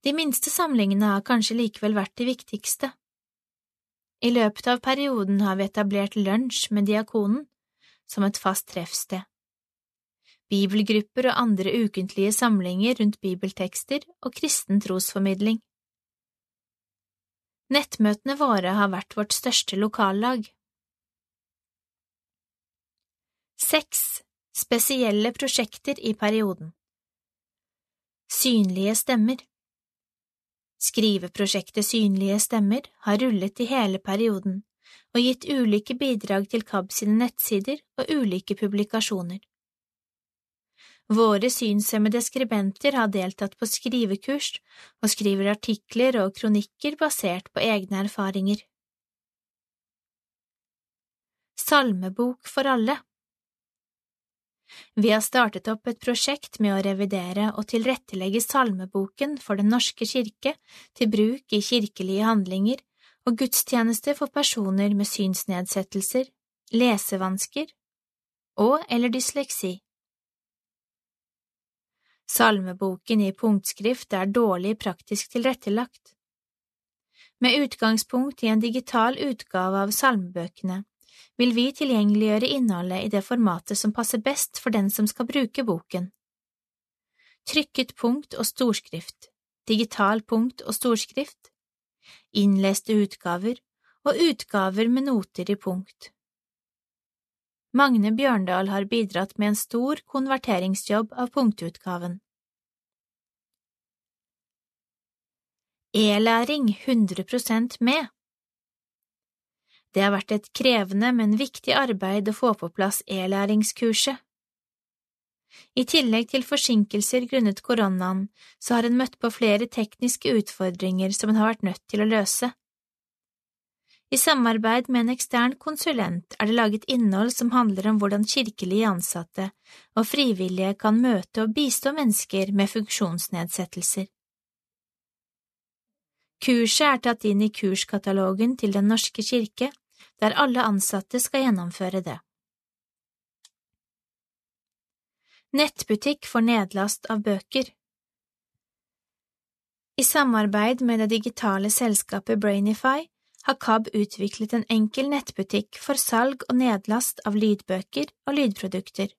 [0.01, 2.93] De minste samlingene har kanskje likevel vært de viktigste.
[4.25, 7.45] I løpet av perioden har vi etablert lunsj med Diakonen
[8.09, 9.25] som et fast treffsted.
[10.51, 15.61] Bibelgrupper og andre ukentlige samlinger rundt bibeltekster og kristen trosformidling.
[17.71, 20.49] Nettmøtene våre har vært vårt største lokallag.
[23.61, 24.25] Seks
[24.61, 26.73] Spesielle prosjekter i perioden
[28.33, 29.39] Synlige stemmer
[30.89, 34.59] Skriveprosjektet Synlige stemmer har rullet i hele perioden
[35.15, 39.41] og gitt ulike bidrag til KAB sine nettsider og ulike publikasjoner.
[41.21, 44.55] Våre synshemmede skribenter har deltatt på skrivekurs
[45.01, 48.61] og skriver artikler og kronikker basert på egne erfaringer.
[51.57, 53.01] Salmebok for alle
[54.95, 60.07] vi har startet opp et prosjekt med å revidere og tilrettelegge salmeboken for Den norske
[60.07, 60.55] kirke
[60.95, 62.83] til bruk i kirkelige handlinger
[63.27, 66.27] og gudstjenester for personer med synsnedsettelser,
[66.73, 67.71] lesevansker
[68.61, 69.79] og eller dysleksi.
[72.31, 76.15] Salmeboken i punktskrift er dårlig praktisk tilrettelagt.
[77.41, 80.85] Med utgangspunkt i en digital utgave av salmebøkene
[81.41, 85.65] vil vi tilgjengeliggjøre innholdet i det formatet som passer best for den som skal bruke
[85.65, 86.11] boken.
[87.49, 89.31] Trykket punkt og storskrift,
[89.69, 91.51] digital punkt og storskrift,
[92.37, 93.61] innleste utgaver
[94.07, 96.11] og utgaver med noter i punkt.
[97.73, 102.19] Magne Bjørndal har bidratt med en stor konverteringsjobb av punktutgaven.
[105.95, 108.09] E-læring 100% med
[109.95, 114.21] Det har vært et krevende, men viktig arbeid å få på plass e-læringskurset.
[115.75, 118.29] I tillegg til forsinkelser grunnet koronaen,
[118.63, 122.11] så har en møtt på flere tekniske utfordringer som en har vært nødt til å
[122.11, 122.53] løse.
[124.11, 128.89] I samarbeid med en ekstern konsulent er det laget innhold som handler om hvordan kirkelige
[128.89, 129.51] ansatte
[129.95, 134.09] og frivillige kan møte og bistå mennesker med funksjonsnedsettelser.
[136.41, 139.71] Kurset er tatt inn i kurskatalogen til Den norske kirke,
[140.21, 142.19] der alle ansatte skal gjennomføre det.
[145.57, 147.73] Nettbutikk for nedlast av bøker
[149.99, 153.09] I samarbeid med det digitale selskapet Brainify
[153.43, 159.11] har KAB utviklet en enkel nettbutikk for salg og nedlast av lydbøker og lydprodukter.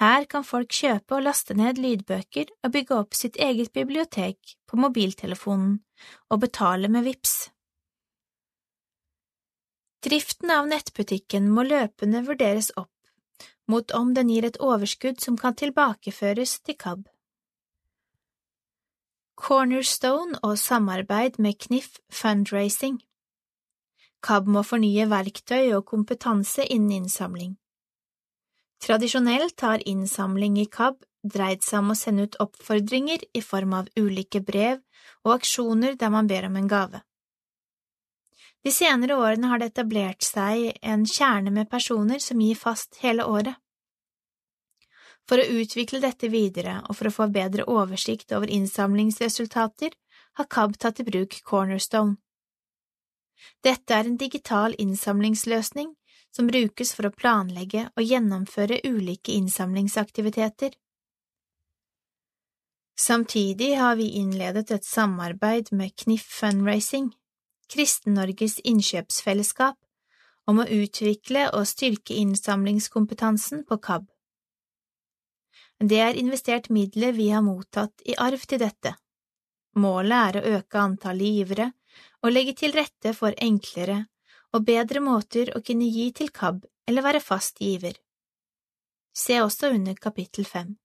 [0.00, 4.80] Her kan folk kjøpe og laste ned lydbøker og bygge opp sitt eget bibliotek på
[4.80, 5.78] mobiltelefonen
[6.30, 7.51] og betale med VIPS.
[10.02, 12.90] Driften av nettbutikken må løpende vurderes opp
[13.70, 17.04] mot om den gir et overskudd som kan tilbakeføres til KAB.
[19.38, 22.98] Cornerstone og samarbeid med Knif Fundraising
[24.22, 27.56] KAB må fornye verktøy og kompetanse innen innsamling.
[28.82, 33.90] Tradisjonelt har innsamling i KAB dreid seg om å sende ut oppfordringer i form av
[33.98, 34.82] ulike brev
[35.22, 37.02] og aksjoner der man ber om en gave.
[38.62, 43.26] De senere årene har det etablert seg en kjerne med personer som gir fast hele
[43.26, 43.56] året.
[45.28, 49.94] For å utvikle dette videre og for å få bedre oversikt over innsamlingsresultater,
[50.38, 52.16] har KAB tatt i bruk Cornerstone.
[53.62, 55.92] Dette er en digital innsamlingsløsning
[56.32, 60.72] som brukes for å planlegge og gjennomføre ulike innsamlingsaktiviteter.
[62.98, 67.10] Samtidig har vi innledet et samarbeid med Knif Fundraising,
[67.72, 69.78] Kristen-Norges innkjøpsfellesskap,
[70.50, 74.08] om å utvikle og styrke innsamlingskompetansen på KAB.
[75.82, 78.94] Det er investert midler vi har mottatt i arv til dette.
[79.82, 81.70] Målet er å øke antallet givere
[82.22, 84.02] og legge til rette for enklere
[84.52, 87.96] og bedre måter å kunne gi til KAB eller være fast giver.
[89.16, 90.76] Se også under kapittel fem.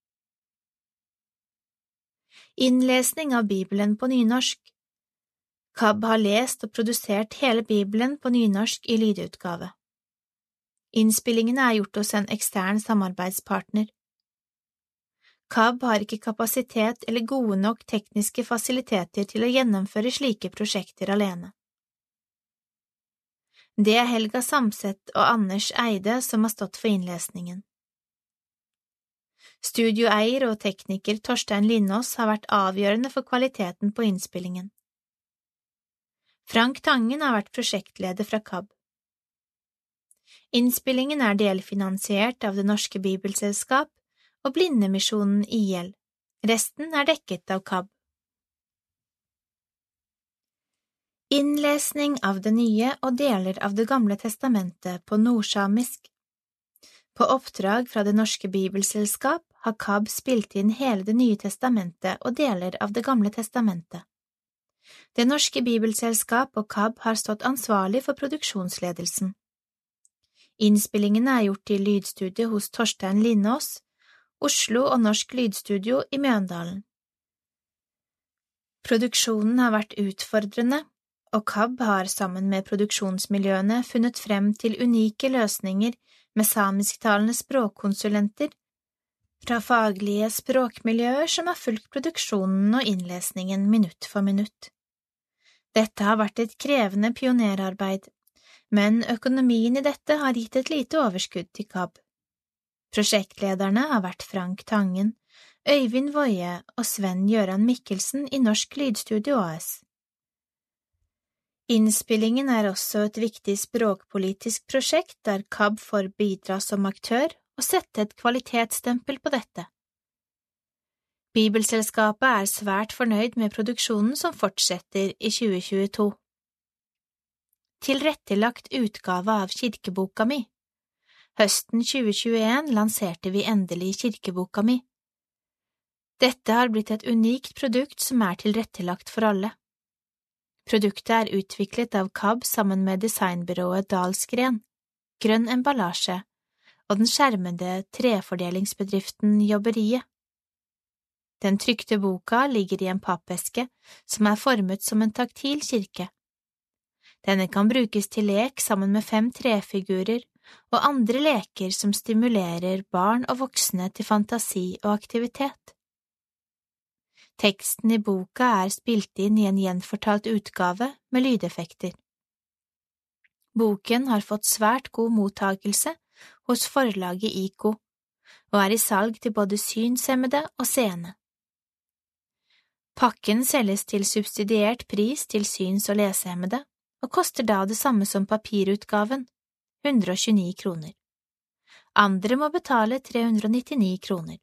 [2.58, 4.77] Innlesning av Bibelen på nynorsk
[5.78, 9.70] KAB har lest og produsert hele Bibelen på nynorsk i lydutgave.
[10.98, 13.86] Innspillingene er gjort hos en ekstern samarbeidspartner.
[15.54, 21.52] KAB har ikke kapasitet eller gode nok tekniske fasiliteter til å gjennomføre slike prosjekter alene.
[23.78, 27.62] Det er Helga Samset og Anders Eide som har stått for innlesningen.
[29.62, 34.72] Studioeier og tekniker Torstein Lindås har vært avgjørende for kvaliteten på innspillingen.
[36.48, 38.70] Frank Tangen har vært prosjektleder fra KAB.
[40.56, 43.90] Innspillingen er delfinansiert av Det Norske Bibelselskap
[44.48, 45.92] og Blindemisjonen IL.
[46.48, 47.92] Resten er dekket av KAB.
[51.36, 56.08] Innlesning av Det nye og deler av Det gamle testamentet på nordsamisk
[57.14, 62.40] På oppdrag fra Det Norske Bibelselskap har KAB spilt inn hele Det nye testamentet og
[62.40, 64.08] deler av Det gamle testamentet.
[65.18, 69.32] Det norske bibelselskap og KAB har stått ansvarlig for produksjonsledelsen.
[70.62, 73.80] Innspillingene er gjort i lydstudio hos Torstein Lindås,
[74.42, 76.84] Oslo og Norsk Lydstudio i Mjøndalen.
[78.86, 80.84] Produksjonen har vært utfordrende,
[81.34, 85.98] og KAB har sammen med produksjonsmiljøene funnet frem til unike løsninger
[86.38, 88.54] med samisktalende språkkonsulenter
[89.48, 94.72] fra faglige språkmiljøer som har fulgt produksjonen og innlesningen minutt for minutt.
[95.76, 98.08] Dette har vært et krevende pionerarbeid,
[98.72, 101.98] men økonomien i dette har gitt et lite overskudd til KAB.
[102.94, 105.16] Prosjektlederne har vært Frank Tangen,
[105.68, 109.82] Øyvind Woie og Sven Gøran Mikkelsen i Norsk Lydstudio AS.
[111.68, 118.06] Innspillingen er også et viktig språkpolitisk prosjekt der KAB får bidra som aktør og sette
[118.06, 119.68] et kvalitetsstempel på dette.
[121.38, 126.08] Bibelselskapet er svært fornøyd med produksjonen som fortsetter i 2022.
[127.86, 130.40] Tilrettelagt utgave av kirkeboka mi
[131.38, 134.80] Høsten 2021 lanserte vi endelig kirkeboka mi.
[136.18, 139.54] Dette har blitt et unikt produkt som er tilrettelagt for alle.
[140.66, 144.64] Produktet er utviklet av KAB sammen med designbyrået Dalsgren,
[145.22, 146.24] Grønn emballasje
[146.90, 150.02] og den skjermede trefordelingsbedriften Jobberiet.
[151.44, 153.68] Den trykte boka ligger i en pappeske
[154.06, 156.10] som er formet som en taktil kirke.
[157.26, 160.24] Denne kan brukes til lek sammen med fem trefigurer
[160.72, 165.74] og andre leker som stimulerer barn og voksne til fantasi og aktivitet.
[167.38, 171.94] Teksten i boka er spilt inn i en gjenfortalt utgave med lydeffekter.
[173.58, 175.94] Boken har fått svært god mottagelse
[176.50, 177.76] hos forlaget IKO,
[178.54, 181.17] og er i salg til både synshemmede og seende.
[182.98, 186.64] Pakken selges til subsidiert pris til syns- og lesehemmede,
[187.06, 189.28] og koster da det samme som papirutgaven,
[189.86, 190.94] 129 kroner.
[191.96, 194.38] Andre må betale 399 kroner.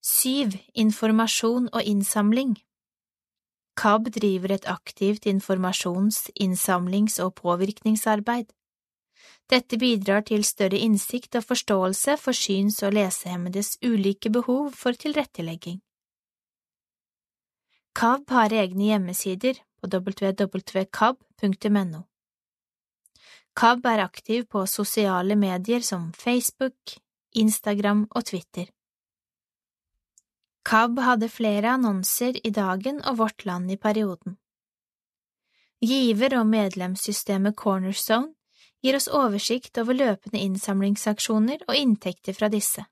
[0.00, 0.56] Syv.
[0.74, 2.56] Informasjon og innsamling
[3.76, 8.52] KAB driver et aktivt informasjons-, innsamlings- og påvirkningsarbeid.
[9.50, 15.80] Dette bidrar til større innsikt og forståelse for syns- og lesehemmedes ulike behov for tilrettelegging.
[17.94, 22.00] KAB har egne hjemmesider på www.kab.no.
[23.54, 26.96] KAB er aktiv på sosiale medier som Facebook,
[27.38, 28.66] Instagram og Twitter.
[30.64, 34.38] KAB hadde flere annonser i Dagen og Vårt Land i perioden.
[35.84, 38.32] Giver- og medlemssystemet Cornerstone
[38.82, 42.84] gir oss oversikt over løpende innsamlingsaksjoner og inntekter fra disse.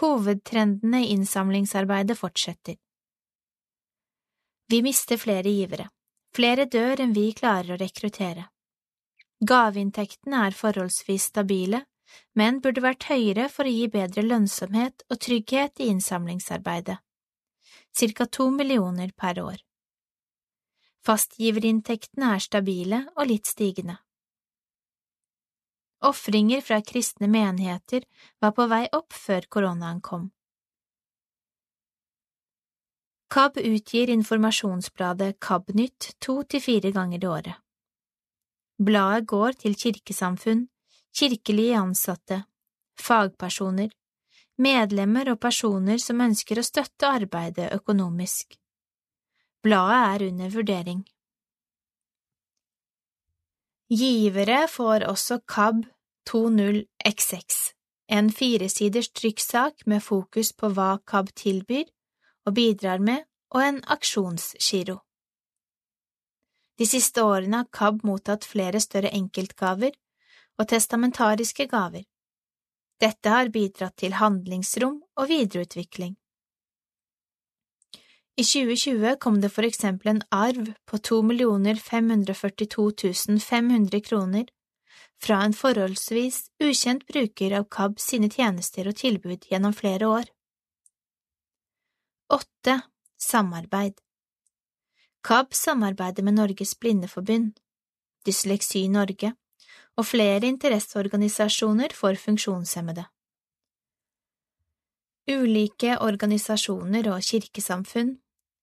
[0.00, 2.78] Hovedtrendene i innsamlingsarbeidet fortsetter.
[4.70, 5.88] Vi mister flere givere.
[6.32, 8.48] Flere dør enn vi klarer å rekruttere.
[9.42, 11.82] Gaveinntektene er forholdsvis stabile,
[12.38, 16.98] men burde vært høyere for å gi bedre lønnsomhet og trygghet i innsamlingsarbeidet,
[17.92, 19.58] Cirka to millioner per år.
[21.04, 23.98] Fastgiverinntektene er stabile og litt stigende.
[26.02, 28.06] Ofringer fra kristne menigheter
[28.40, 30.30] var på vei opp før koronaen kom.
[33.32, 37.54] KAB utgir informasjonsbladet KABnytt to til fire ganger i året.
[38.76, 40.66] Bladet går til kirkesamfunn,
[41.16, 42.42] kirkelige ansatte,
[43.00, 43.88] fagpersoner,
[44.60, 48.58] medlemmer og personer som ønsker å støtte arbeidet økonomisk.
[49.64, 51.00] Bladet er under vurdering.
[53.88, 55.80] Givere får også KAB
[56.28, 57.64] 20XX,
[58.12, 61.88] en firesiders trykksak med fokus på hva KAB tilbyr
[62.46, 64.98] og bidrar med, og en aksjonsgiro.
[66.78, 69.92] De siste årene har KAB mottatt flere større enkeltgaver
[70.58, 72.06] og testamentariske gaver.
[73.02, 76.16] Dette har bidratt til handlingsrom og videreutvikling.
[78.32, 81.20] I 2020 kom det for eksempel en arv på 2
[81.76, 84.46] 542 500 kroner
[85.22, 90.24] fra en forholdsvis ukjent bruker av KAB sine tjenester og tilbud gjennom flere år.
[92.32, 92.80] 8.
[93.18, 93.98] Samarbeid
[95.20, 97.58] KAB samarbeider med Norges Blindeforbund,
[98.26, 99.34] Dysleksi Norge
[100.00, 103.04] og flere interesseorganisasjoner for funksjonshemmede.
[105.28, 108.14] Ulike organisasjoner og kirkesamfunn,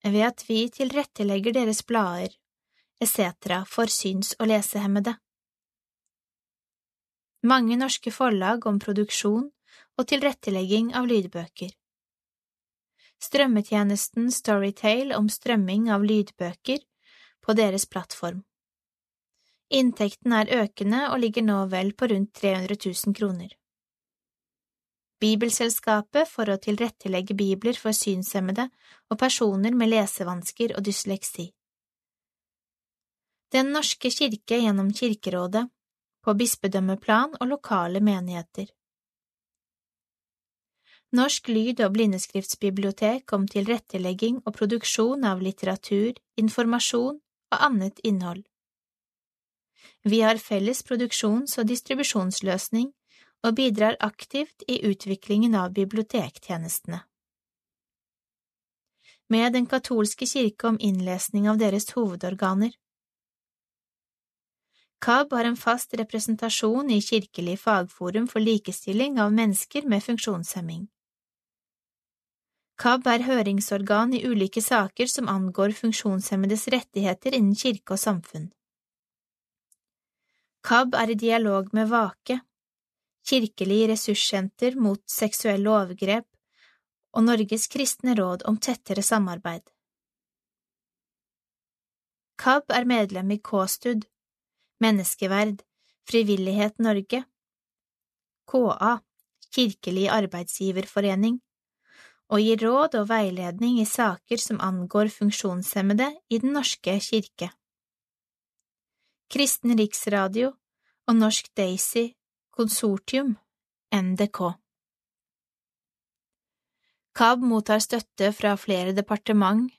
[0.03, 2.33] ved at vi tilrettelegger deres blader,
[2.97, 3.61] etc.
[3.69, 5.13] for syns- og lesehemmede.
[7.43, 9.51] Mange norske forlag om produksjon
[9.97, 11.78] og tilrettelegging av lydbøker.
[13.19, 16.79] Strømmetjenesten Storytale om strømming av lydbøker
[17.43, 18.43] på deres plattform.
[19.69, 23.51] Inntekten er økende og ligger nå vel på rundt 300 000 kroner.
[25.19, 28.69] Bibelselskapet for å tilrettelegge bibler for synshemmede
[29.11, 31.49] og personer med lesevansker og dysleksi.
[33.51, 35.65] Den norske kirke gjennom Kirkerådet,
[36.23, 38.67] på bispedømmeplan og lokale menigheter.
[41.11, 47.15] Norsk lyd- og blindeskriftsbibliotek om tilrettelegging og produksjon av litteratur, informasjon
[47.51, 48.43] og annet innhold.
[50.05, 52.91] Vi har felles produksjons- og distribusjonsløsning
[53.43, 57.01] og bidrar aktivt i utviklingen av bibliotektjenestene.
[59.29, 62.71] Med Den katolske kirke om innlesning av deres hovedorganer.
[65.01, 70.89] KAB har en fast representasjon i Kirkelig fagforum for likestilling av mennesker med funksjonshemming.
[72.79, 78.45] KAB er høringsorgan i ulike saker som angår funksjonshemmedes rettigheter innen kirke og samfunn.
[80.63, 82.39] KAB er i dialog med Vake,
[83.29, 86.25] Kirkelig ressurssenter mot seksuelle overgrep
[87.13, 89.65] og Norges kristne råd om tettere samarbeid.
[92.39, 94.07] KAB er medlem i K-stud,
[94.79, 95.65] Menneskeverd,
[96.07, 97.25] Frivillighet Norge,
[98.47, 98.95] KA,
[99.51, 101.41] Kirkelig arbeidsgiverforening,
[102.29, 107.49] og gir råd og veiledning i saker som angår funksjonshemmede i Den norske kirke.
[109.29, 110.53] Kristen Riksradio
[111.09, 112.09] og Norsk Daisy
[112.53, 113.37] Konsortium,
[113.93, 114.39] NDK.
[117.15, 119.69] KAB mottar støtte fra flere departement,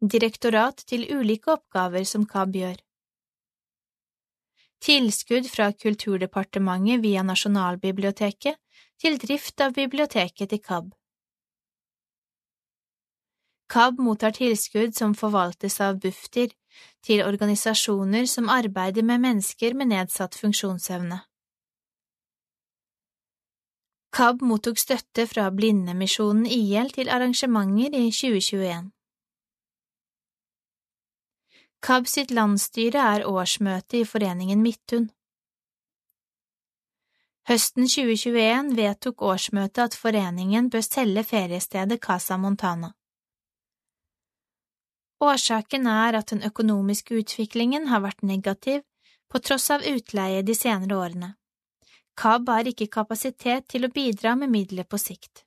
[0.00, 2.76] direktorat til ulike oppgaver som KAB gjør.
[4.84, 8.60] Tilskudd fra Kulturdepartementet via Nasjonalbiblioteket
[9.02, 10.92] til drift av biblioteket til KAB.
[13.68, 16.54] KAB mottar tilskudd som forvaltes av Bufdir
[17.04, 21.20] til organisasjoner som arbeider med mennesker med nedsatt funksjonsevne.
[24.16, 28.88] KAB mottok støtte fra Blindemisjonen IL til arrangementer i 2021.
[31.84, 35.10] KAB sitt landsstyre er årsmøte i Foreningen Midthun.
[37.48, 42.97] Høsten 2021 vedtok årsmøtet at foreningen bør selge feriestedet Casa Montana.
[45.20, 48.84] Årsaken er at den økonomiske utviklingen har vært negativ
[49.28, 51.32] på tross av utleie de senere årene.
[52.18, 55.44] KAB har ikke kapasitet til å bidra med midler på sikt.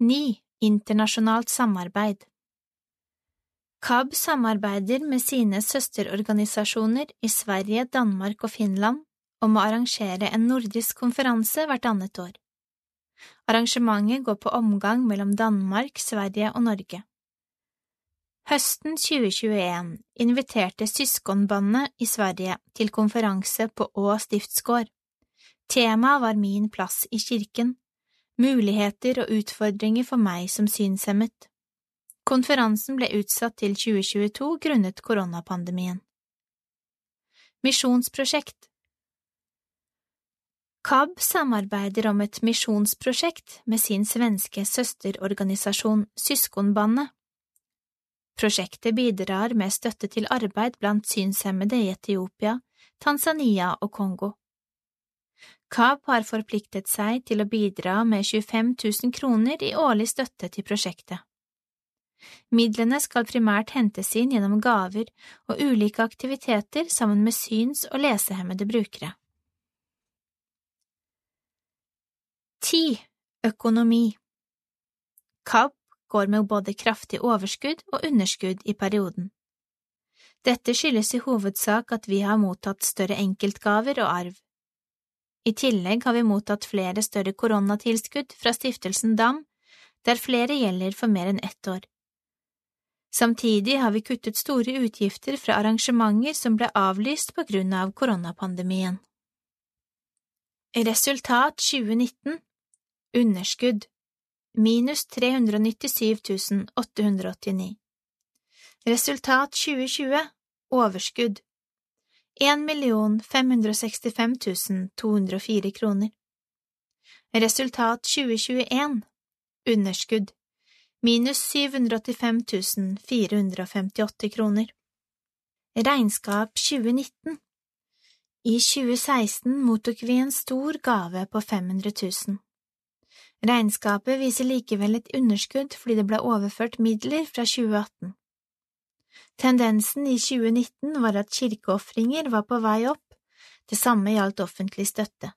[0.00, 0.36] 9.
[0.62, 2.24] Internasjonalt samarbeid
[3.82, 9.02] KAB samarbeider med sine søsterorganisasjoner i Sverige, Danmark og Finland
[9.42, 12.36] om å arrangere en nordisk konferanse hvert annet år.
[13.50, 17.02] Arrangementet går på omgang mellom Danmark, Sverige og Norge.
[18.50, 24.90] Høsten 2021 inviterte Syskonbandet i Sverige til konferanse på Å stiftsgård.
[25.70, 27.76] Temaet var Min plass i kirken,
[28.42, 31.48] muligheter og utfordringer for meg som synshemmet.
[32.26, 36.02] Konferansen ble utsatt til 2022 grunnet koronapandemien.
[37.62, 38.68] Misjonsprosjekt
[40.82, 47.14] KAB samarbeider om et misjonsprosjekt med sin svenske søsterorganisasjon Syskonbandet
[48.38, 52.58] Prosjektet bidrar med støtte til arbeid blant synshemmede i Etiopia,
[53.00, 54.32] Tanzania og Kongo.
[55.72, 60.66] KAB har forpliktet seg til å bidra med 25 000 kroner i årlig støtte til
[60.68, 61.22] prosjektet.
[62.54, 65.08] Midlene skal primært hentes inn gjennom gaver
[65.50, 69.14] og ulike aktiviteter sammen med syns- og lesehemmede brukere.
[72.62, 73.00] 10.
[73.48, 74.04] Økonomi
[75.44, 75.72] KAB
[76.12, 79.30] går med både kraftig overskudd og underskudd i perioden.
[80.44, 84.34] Dette skyldes i hovedsak at vi har mottatt større enkeltgaver og arv.
[85.46, 89.44] I tillegg har vi mottatt flere større koronatilskudd fra stiftelsen DAM,
[90.06, 91.82] der flere gjelder for mer enn ett år.
[93.12, 98.98] Samtidig har vi kuttet store utgifter fra arrangementer som ble avlyst på grunn av koronapandemien.
[100.72, 102.38] Resultat 2019
[103.12, 103.84] Underskudd
[104.54, 107.76] minus 397 889.
[108.84, 110.28] Resultat 2020
[110.70, 111.40] Overskudd
[112.40, 116.10] 1 565 204 kroner.
[117.34, 119.02] Resultat 2021
[119.70, 120.30] Underskudd
[121.02, 124.72] minus 785 458 kroner.
[125.74, 127.38] Regnskap 2019
[128.44, 132.38] I 2016 mottok vi en stor gave på 500 000.
[133.42, 138.12] Regnskapet viser likevel et underskudd fordi det ble overført midler fra 2018.
[139.40, 143.16] Tendensen i 2019 var at kirkeofringer var på vei opp,
[143.66, 145.32] det samme gjaldt offentlig støtte.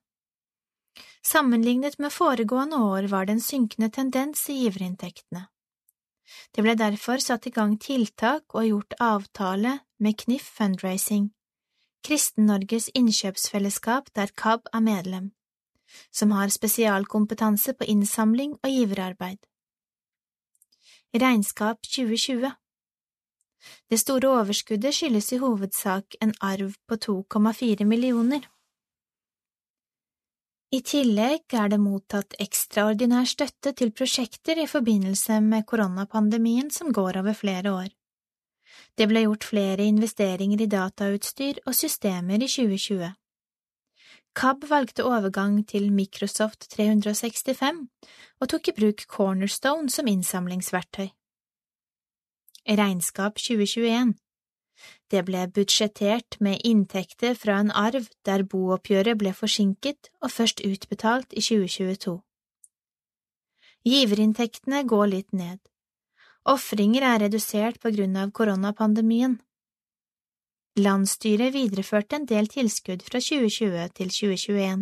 [1.26, 5.48] Sammenlignet med foregående år var det en synkende tendens i giverinntektene.
[6.54, 11.32] Det ble derfor satt i gang tiltak og gjort avtale med KNIF Fundraising,
[12.06, 15.32] Kristen-Norges innkjøpsfellesskap der KAB er medlem
[16.10, 19.38] som har spesialkompetanse på innsamling og giverarbeid.
[21.16, 22.50] Regnskap 2020
[23.90, 28.44] Det store overskuddet skyldes i hovedsak en arv på 2,4 millioner.
[30.74, 37.20] I tillegg er det mottatt ekstraordinær støtte til prosjekter i forbindelse med koronapandemien som går
[37.22, 37.88] over flere år.
[38.98, 43.12] Det ble gjort flere investeringer i datautstyr og systemer i 2020.
[44.36, 47.78] KAB valgte overgang til Microsoft 365
[48.40, 51.06] og tok i bruk Cornerstone som innsamlingsverktøy.
[52.68, 54.12] Regnskap 2021
[55.10, 61.32] Det ble budsjettert med inntekter fra en arv der booppgjøret ble forsinket og først utbetalt
[61.32, 62.18] i 2022.
[63.88, 65.62] Giverinntektene går litt ned.
[66.44, 69.40] Ofringer er redusert på grunn av koronapandemien.
[70.76, 74.80] Landsstyret videreførte en del tilskudd fra 2020 til 2021.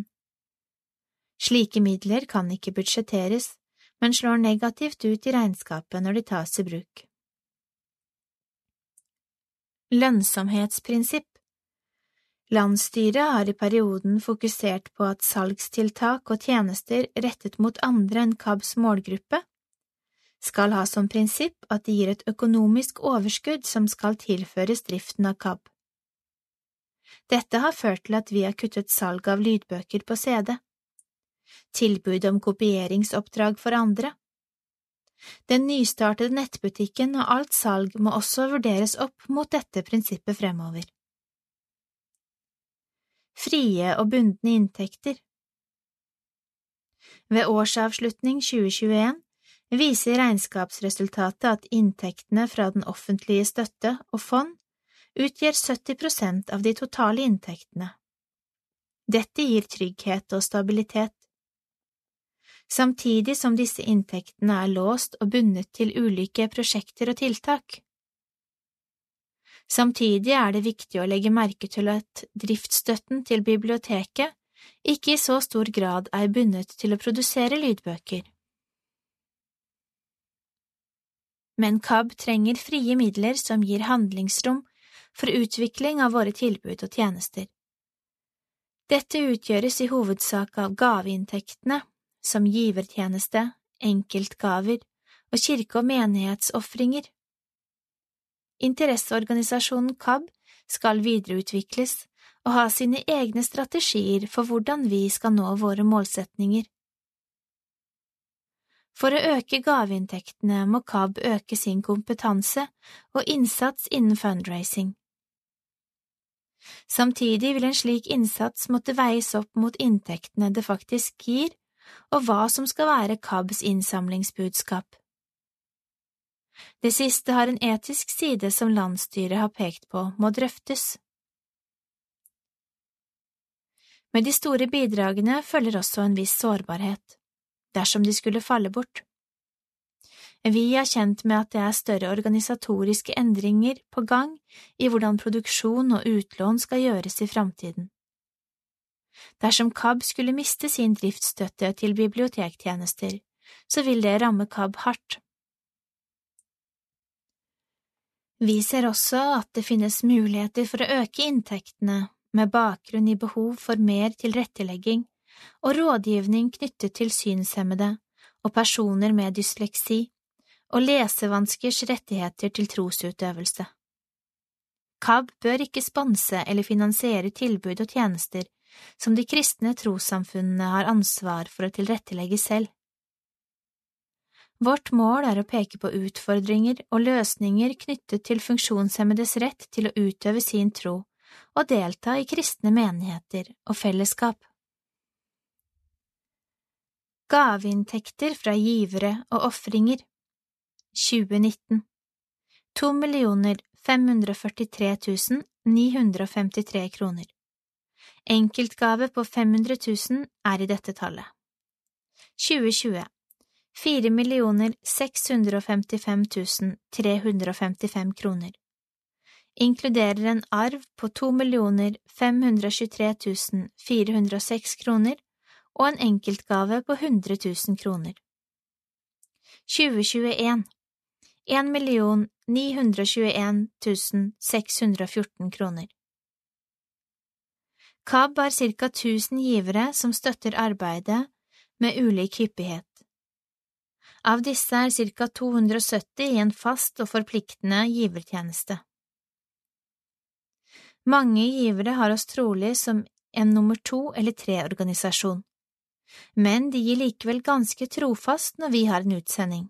[1.38, 3.52] Slike midler kan ikke budsjetteres,
[4.02, 7.04] men slår negativt ut i regnskapet når de tas i bruk.
[9.94, 11.28] Lønnsomhetsprinsipp
[12.50, 18.74] Landsstyret har i perioden fokusert på at salgstiltak og tjenester rettet mot andre enn KABs
[18.82, 19.40] målgruppe
[20.42, 25.38] skal ha som prinsipp at de gir et økonomisk overskudd som skal tilføres driften av
[25.38, 25.62] KAB.
[27.30, 30.54] Dette har ført til at vi har kuttet salg av lydbøker på CD,
[31.74, 34.12] tilbud om kopieringsoppdrag for andre.
[35.48, 40.84] Den nystartede nettbutikken og alt salg må også vurderes opp mot dette prinsippet fremover.
[43.34, 45.16] Frie og bundne inntekter
[47.32, 49.16] Ved årsavslutning 2021
[49.74, 54.54] viser regnskapsresultatet at inntektene fra den offentlige støtte og fond
[55.14, 57.90] utgjør 70 prosent av de totale inntektene.
[59.06, 61.14] Dette gir trygghet og stabilitet.
[62.70, 67.80] Samtidig som disse inntektene er låst og bundet til ulike prosjekter og tiltak.
[69.70, 74.34] Samtidig er det viktig å legge merke til at driftsstøtten til biblioteket
[74.84, 78.24] ikke i så stor grad er bundet til å produsere lydbøker.
[81.60, 84.64] Men KAB trenger frie midler som gir handlingsrom
[85.14, 87.46] for utvikling av våre tilbud og tjenester.
[88.90, 91.80] Dette utgjøres i hovedsak av gaveinntektene,
[92.24, 93.50] som givertjeneste,
[93.80, 94.80] enkeltgaver
[95.32, 97.08] og kirke- og menighetsofringer.
[98.64, 100.28] Interesseorganisasjonen KAB
[100.70, 102.04] skal videreutvikles
[102.44, 106.64] og ha sine egne strategier for hvordan vi skal nå våre målsetninger.
[108.94, 112.68] For å øke gaveinntektene må KAB øke sin kompetanse
[113.14, 114.94] og innsats innen fundraising.
[116.90, 121.54] Samtidig vil en slik innsats måtte veies opp mot inntektene det faktisk gir,
[122.14, 124.96] og hva som skal være KABs innsamlingsbudskap.
[126.82, 130.96] Det siste har en etisk side som landsstyret har pekt på må drøftes.
[134.14, 137.18] Med de store bidragene følger også en viss sårbarhet
[137.74, 139.02] dersom de skulle falle bort.
[140.44, 144.34] Vi er kjent med at det er større organisatoriske endringer på gang
[144.76, 147.88] i hvordan produksjon og utlån skal gjøres i framtiden.
[149.40, 153.16] Dersom KAB skulle miste sin driftsstøtte til bibliotektjenester,
[153.72, 155.18] så vil det ramme KAB hardt.
[158.44, 163.54] Vi ser også at det finnes muligheter for å øke inntektene med bakgrunn i behov
[163.62, 165.06] for mer tilrettelegging
[165.64, 167.94] og rådgivning knyttet til synshemmede
[168.44, 170.10] og personer med dysleksi
[170.72, 173.66] og lesevanskers rettigheter til trosutøvelse.
[175.04, 178.46] KAB bør ikke sponse eller finansiere tilbud og tjenester
[178.98, 182.70] som de kristne trossamfunnene har ansvar for å tilrettelegge selv.
[184.64, 189.94] Vårt mål er å peke på utfordringer og løsninger knyttet til funksjonshemmedes rett til å
[189.98, 191.02] utøve sin tro
[191.58, 194.38] og delta i kristne menigheter og fellesskap.
[197.30, 200.04] Gaveinntekter fra givere og ofringer
[200.94, 201.82] 2019
[202.72, 204.96] To millioner 543
[205.64, 207.24] 953 kroner.
[208.24, 209.76] Enkeltgave på 500
[210.10, 211.24] 000 er i dette tallet.
[212.48, 213.04] 2020
[213.84, 216.24] 4 millioner 655
[216.96, 218.52] 355 kroner.
[219.54, 223.14] Inkluderer en arv på 2 millioner 523
[223.88, 225.14] 406 kroner
[225.74, 227.36] og en enkeltgave på 100
[227.68, 228.14] 000 kroner.
[229.76, 230.64] 2021
[231.46, 233.68] 1 million 921
[234.40, 235.86] 614 kroner.
[238.04, 238.86] KAB har ca.
[238.86, 241.26] 1000 givere som støtter arbeidet
[241.80, 242.88] med ulik hyppighet.
[244.24, 245.28] Av disse er ca.
[245.28, 248.78] 270 i en fast og forpliktende givertjeneste.
[251.06, 253.04] Mange givere har oss trolig som
[253.36, 255.42] en nummer to eller tre organisasjon
[256.34, 259.68] men de gir likevel ganske trofast når vi har en utsending.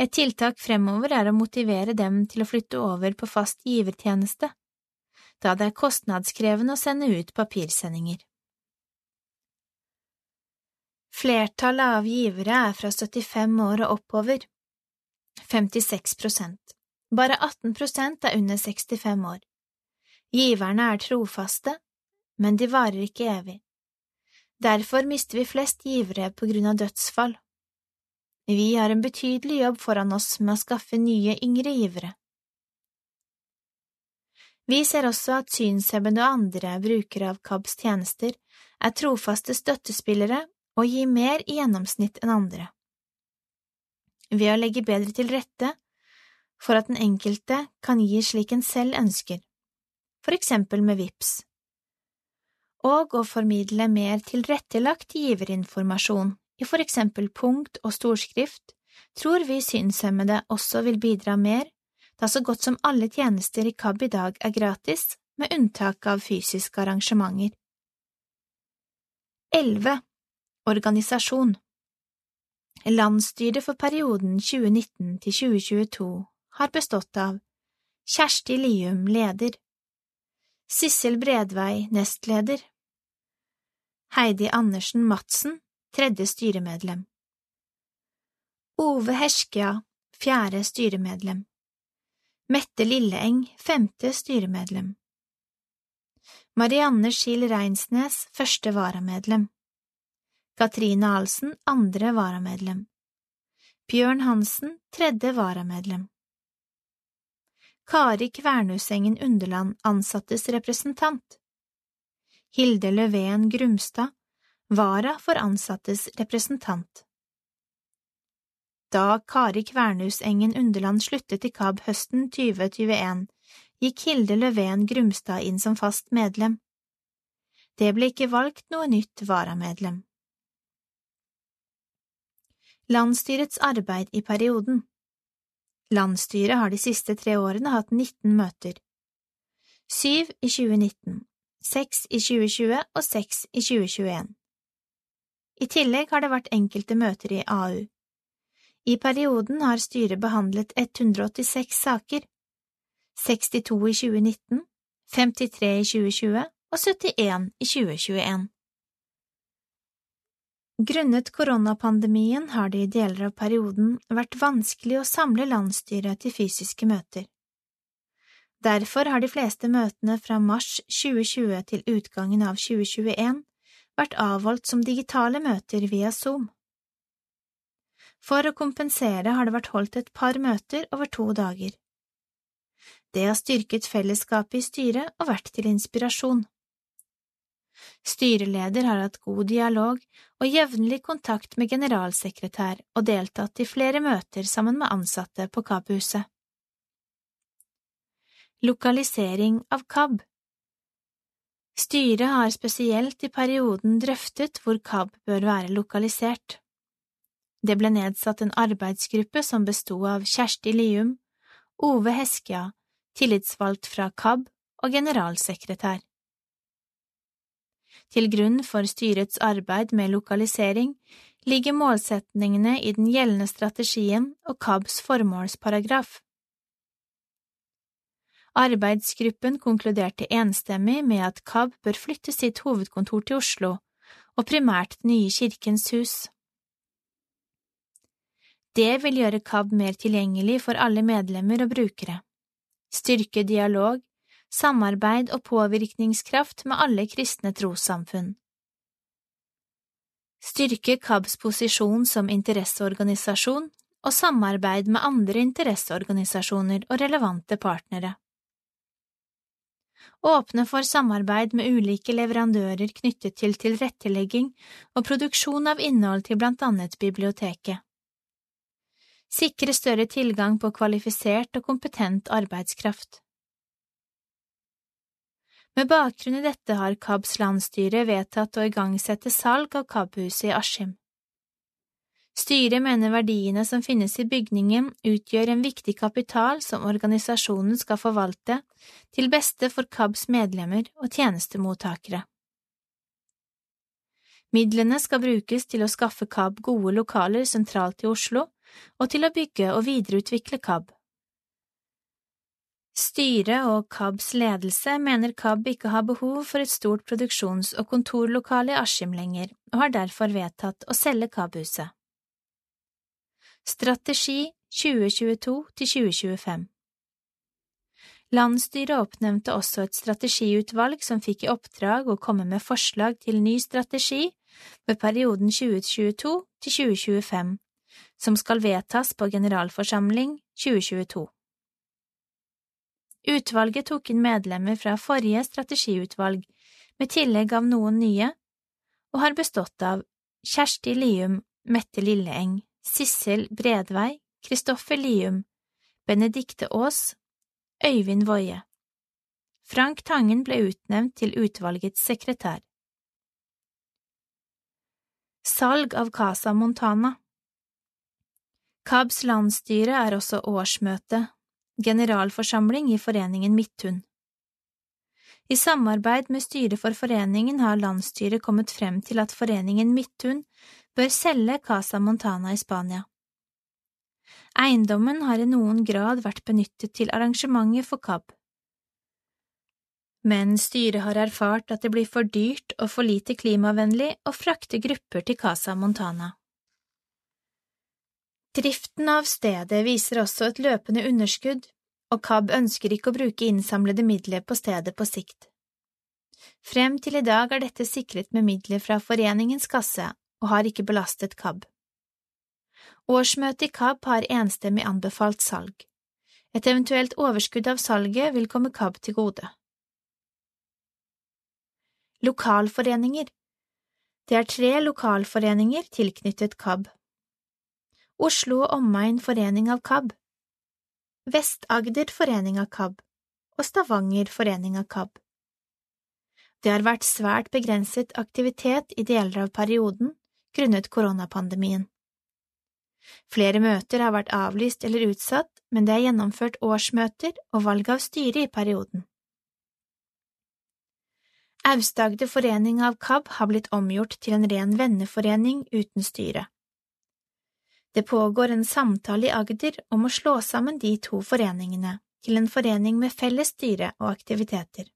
[0.00, 4.50] Et tiltak fremover er å motivere dem til å flytte over på fast givertjeneste,
[5.40, 8.20] da det er kostnadskrevende å sende ut papirsendinger.
[11.20, 14.46] Flertallet av givere er fra 75 år og oppover,
[15.50, 16.76] 56 prosent.
[17.10, 19.40] Bare 18 prosent er under 65 år.
[20.30, 21.74] Giverne er trofaste,
[22.38, 23.58] men de varer ikke evig.
[24.62, 27.34] Derfor mister vi flest givere på grunn av dødsfall.
[28.50, 32.14] Vi har en betydelig jobb foran oss med å skaffe nye, yngre givere.
[34.66, 38.34] Vi ser også at synshemmede og andre brukere av KABs tjenester
[38.82, 40.40] er trofaste støttespillere
[40.78, 42.66] og gir mer i gjennomsnitt enn andre.
[44.34, 45.70] Ved å legge bedre til rette
[46.58, 49.38] for at den enkelte kan gi slik en selv ønsker,
[50.26, 51.32] for eksempel med VIPS,
[52.82, 58.74] og å formidle mer tilrettelagt giverinformasjon i for eksempel punkt og storskrift,
[59.16, 61.64] tror vi synshemmede også vil bidra mer,
[62.20, 66.20] da så godt som alle tjenester i KAB i dag er gratis, med unntak av
[66.20, 67.54] fysiske arrangementer.
[69.56, 70.02] 11.
[70.68, 71.54] Organisasjon
[72.86, 76.10] Landsstyret for perioden 2019 til 2022
[76.60, 77.40] har bestått av
[78.08, 79.56] Kjersti Lium, leder
[80.70, 82.62] Sissel Bredvei, nestleder
[84.16, 85.58] Heidi Andersen Madsen,
[85.90, 87.04] tredje styremedlem.
[88.76, 89.82] Ove Herskja,
[90.18, 91.44] fjerde styremedlem.
[92.48, 94.94] Mette Lilleeng, femte styremedlem.
[96.56, 99.48] Marianne Skill Reinsnes, første varamedlem.
[100.58, 102.86] Katrine Ahlsen, andre varamedlem.
[103.92, 106.08] Bjørn Hansen, tredje varamedlem.
[107.84, 111.38] Kari Kvernusengen Underland, ansattes representant.
[112.56, 114.08] Hilde Løveen Grumstad,
[114.70, 117.04] vara for ansattes representant.
[118.92, 123.26] Da Kari Kvernusengen Underland sluttet i KAB høsten 2021,
[123.82, 126.58] gikk Hilde Løven Grumstad inn som fast medlem.
[127.78, 130.02] Det ble ikke valgt noe nytt varamedlem.
[132.90, 134.82] Landsstyrets arbeid i perioden
[135.94, 138.76] Landsstyret har de siste tre årene hatt 19 møter.
[139.90, 141.24] Syv i 2019,
[141.62, 144.39] seks i 2020 og seks i 2021.
[145.60, 147.82] I tillegg har det vært enkelte møter i AU.
[148.88, 152.24] I perioden har styret behandlet 186 saker,
[153.26, 154.62] 62 i 2019,
[155.12, 158.48] 53 i 2020 og 71 i 2021.
[160.80, 166.88] Grunnet koronapandemien har det i deler av perioden vært vanskelig å samle landsstyret til fysiske
[166.88, 167.26] møter.
[168.64, 173.42] Derfor har de fleste møtene fra mars 2020 til utgangen av 2021
[174.00, 176.48] vært avholdt som digitale møter via Zoom.
[178.20, 181.72] For å kompensere har det vært holdt et par møter over to dager.
[183.12, 186.44] Det har styrket fellesskapet i styret og vært til inspirasjon.
[188.06, 190.02] Styreleder har hatt god dialog
[190.40, 196.28] og jevnlig kontakt med generalsekretær og deltatt i flere møter sammen med ansatte på KAB-huset.
[198.68, 200.20] Lokalisering av KAB
[201.78, 206.58] Styret har spesielt i perioden drøftet hvor KAB bør være lokalisert.
[207.66, 211.18] Det ble nedsatt en arbeidsgruppe som bestod av Kjersti Lium,
[211.80, 212.70] Ove Heskja,
[213.16, 214.46] tillitsvalgt fra KAB
[214.84, 216.00] og generalsekretær.
[218.10, 220.94] Til grunn for styrets arbeid med lokalisering
[221.46, 226.20] ligger målsetningene i den gjeldende strategien og KABs formålsparagraf.
[228.58, 233.76] Arbeidsgruppen konkluderte enstemmig med at KAB bør flytte sitt hovedkontor til Oslo,
[234.36, 236.14] og primært det nye Kirkens hus.
[238.74, 242.20] Det vil gjøre KAB mer tilgjengelig for alle medlemmer og brukere,
[242.90, 244.00] styrke dialog
[244.50, 248.34] samarbeid og påvirkningskraft med alle kristne trossamfunn.
[250.40, 253.68] Styrke KABs posisjon som interesseorganisasjon
[254.00, 258.14] og samarbeid med andre interesseorganisasjoner og relevante partnere.
[260.26, 264.50] Åpne for samarbeid med ulike leverandører knyttet til tilrettelegging
[264.96, 267.80] og produksjon av innhold til blant annet biblioteket.
[269.30, 273.22] Sikre større tilgang på kvalifisert og kompetent arbeidskraft.
[275.78, 280.96] Med bakgrunn i dette har KABs landsstyre vedtatt å igangsette salg av KAB-huset i Askim.
[282.40, 288.60] Styret mener verdiene som finnes i bygningen utgjør en viktig kapital som organisasjonen skal forvalte
[289.12, 292.22] til beste for KABs medlemmer og tjenestemottakere.
[294.56, 298.46] Midlene skal brukes til å skaffe KAB gode lokaler sentralt i Oslo
[298.98, 300.88] og til å bygge og videreutvikle KAB.
[303.00, 308.74] Styret og KABs ledelse mener KAB ikke har behov for et stort produksjons- og kontorlokale
[308.74, 311.94] i Askim lenger, og har derfor vedtatt å selge KAB-huset.
[313.66, 316.64] Strategi 2022–2025
[318.32, 323.58] Landsstyret oppnevnte også et strategiutvalg som fikk i oppdrag å komme med forslag til ny
[323.60, 324.30] strategi
[324.86, 326.32] for perioden 2022
[326.64, 327.52] 2025,
[328.16, 331.26] som skal vedtas på generalforsamling 2022.
[333.34, 336.40] Utvalget tok inn medlemmer fra forrige strategiutvalg,
[337.00, 338.32] med tillegg av noen nye,
[339.12, 340.04] og har bestått av
[340.46, 345.44] Kjersti Lium, Mette Lilleeng, Sissel Bredvei, Kristoffer Lium,
[346.06, 347.14] Benedikte Aas,
[347.84, 348.62] Øyvind Woie.
[349.62, 352.60] Frank Tangen ble utnevnt til utvalgets sekretær.
[355.46, 357.16] Salg av Casa Montana
[358.90, 361.20] KABs landsstyre er også årsmøte,
[361.84, 364.00] generalforsamling i foreningen Midthun.
[365.50, 370.44] I samarbeid med styret for foreningen har landsstyret kommet frem til at foreningen Midthun
[370.94, 373.02] bør selge Casa Montana i Spania.
[374.54, 378.30] Eiendommen har i noen grad vært benyttet til arrangementer for KAB.
[380.30, 384.78] Men styret har erfart at det blir for dyrt og for lite klimavennlig å frakte
[384.78, 386.34] grupper til Casa Montana.
[388.54, 391.66] Driften av stedet viser også et løpende underskudd,
[392.10, 395.48] og KAB ønsker ikke å bruke innsamlede midler på stedet på sikt.
[396.64, 400.86] Frem til i dag er dette sikret med midler fra foreningens kasse og har ikke
[400.88, 401.64] belastet KAB.
[403.10, 405.86] Årsmøtet i KAB har enstemmig anbefalt salg.
[406.54, 409.50] Et eventuelt overskudd av salget vil komme KAB til gode.
[412.26, 413.28] Lokalforeninger
[414.28, 416.88] Det er tre lokalforeninger tilknyttet KAB.
[418.18, 420.12] Oslo og Omegn Forening av KAB,
[421.28, 422.94] Vest-Agder Forening av KAB
[423.58, 425.18] og Stavanger Forening av KAB.
[426.64, 430.14] Det har vært svært begrenset aktivitet i deler av perioden
[430.56, 431.84] grunnet koronapandemien.
[433.32, 438.00] Flere møter har vært avlyst eller utsatt, men det er gjennomført årsmøter og valg av
[438.00, 439.04] styre i perioden.
[441.68, 446.48] Aust-Agder forening av KAB har blitt omgjort til en ren venneforening uten styre.
[447.92, 452.48] Det pågår en samtale i Agder om å slå sammen de to foreningene til en
[452.48, 454.86] forening med felles styre og aktiviteter.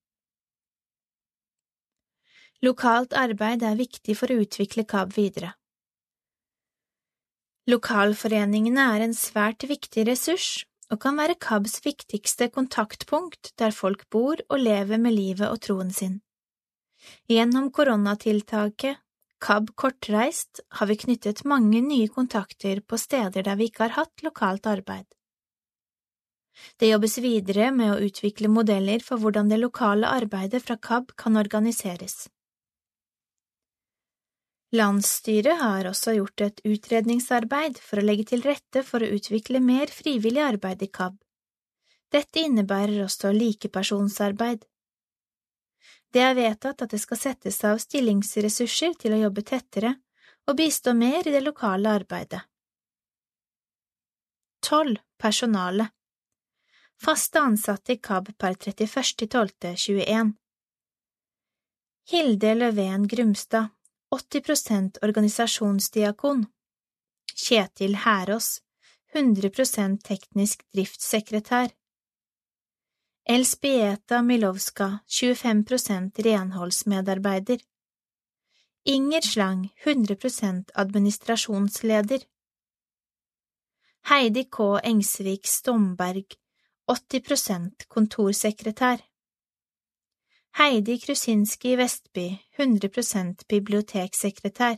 [2.63, 5.51] Lokalt arbeid er viktig for å utvikle KAB videre.
[7.69, 10.49] Lokalforeningene er en svært viktig ressurs
[10.93, 15.91] og kan være KABs viktigste kontaktpunkt der folk bor og lever med livet og troen
[15.93, 16.21] sin.
[17.29, 19.01] Gjennom koronatiltaket
[19.45, 24.23] KAB Kortreist har vi knyttet mange nye kontakter på steder der vi ikke har hatt
[24.25, 25.05] lokalt arbeid.
[26.81, 31.37] Det jobbes videre med å utvikle modeller for hvordan det lokale arbeidet fra KAB kan
[31.37, 32.29] organiseres.
[34.75, 39.93] Landsstyret har også gjort et utredningsarbeid for å legge til rette for å utvikle mer
[39.93, 41.21] frivillig arbeid i KAB.
[42.15, 44.65] Dette innebærer også likepersonsarbeid.
[46.15, 49.97] Det er vedtatt at det skal settes av stillingsressurser til å jobbe tettere
[50.47, 52.45] og bistå mer i det lokale arbeidet.
[54.63, 54.97] 12.
[55.19, 55.89] Personale
[57.03, 60.33] Faste ansatte i KAB per 31.12.21
[62.13, 63.75] Hilde Løven Grumstad
[64.15, 66.47] 80% organisasjonsdiakon
[67.35, 68.61] Kjetil Herås,
[69.15, 71.75] 100% teknisk driftssekretær
[73.27, 77.61] Elspieta Milovska 25 prosent renholdsmedarbeider.
[78.85, 82.21] Inger Slang 100 prosent administrasjonsleder.
[84.11, 84.79] Heidi K.
[84.83, 86.37] Engsvik Stomberg
[86.87, 89.01] 80 prosent kontorsekretær.
[90.59, 94.77] Heidi Krusinski Vestby, 100 prosent biblioteksekretær.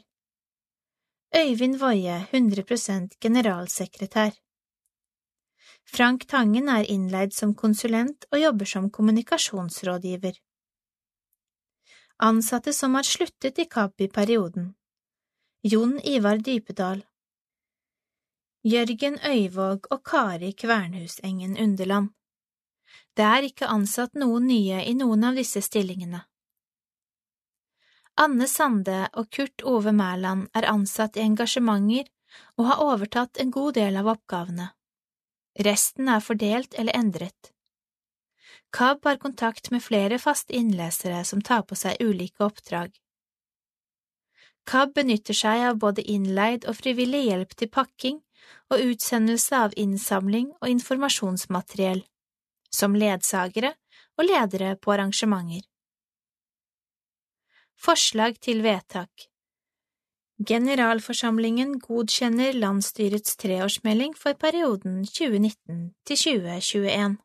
[1.34, 4.45] Øyvind Woie, 100 prosent generalsekretær
[5.86, 10.40] Frank Tangen er innleid som konsulent og jobber som kommunikasjonsrådgiver.
[12.18, 14.74] Ansatte som har sluttet i KAB i perioden
[15.62, 17.04] Jon Ivar Dypedal
[18.66, 22.16] Jørgen Øyvåg og Kari Kvernhusengen Underland
[23.16, 26.20] det er ikke ansatt noen nye i noen av disse stillingene.
[28.20, 32.10] Anne Sande og Kurt Ove Mæland er ansatt i engasjementer
[32.56, 34.70] og har overtatt en god del av oppgavene.
[35.58, 37.52] Resten er fordelt eller endret.
[38.76, 42.90] KAB har kontakt med flere faste innlesere som tar på seg ulike oppdrag.
[44.66, 48.18] KAB benytter seg av både innleid og frivillig hjelp til pakking
[48.74, 52.02] og utsendelse av innsamling og informasjonsmateriell
[52.74, 53.72] som ledsagere
[54.18, 55.64] og ledere på arrangementer.
[57.76, 59.28] Forslag til vedtak
[60.36, 67.16] Generalforsamlingen godkjenner landsstyrets treårsmelding for perioden 2019 til 2021.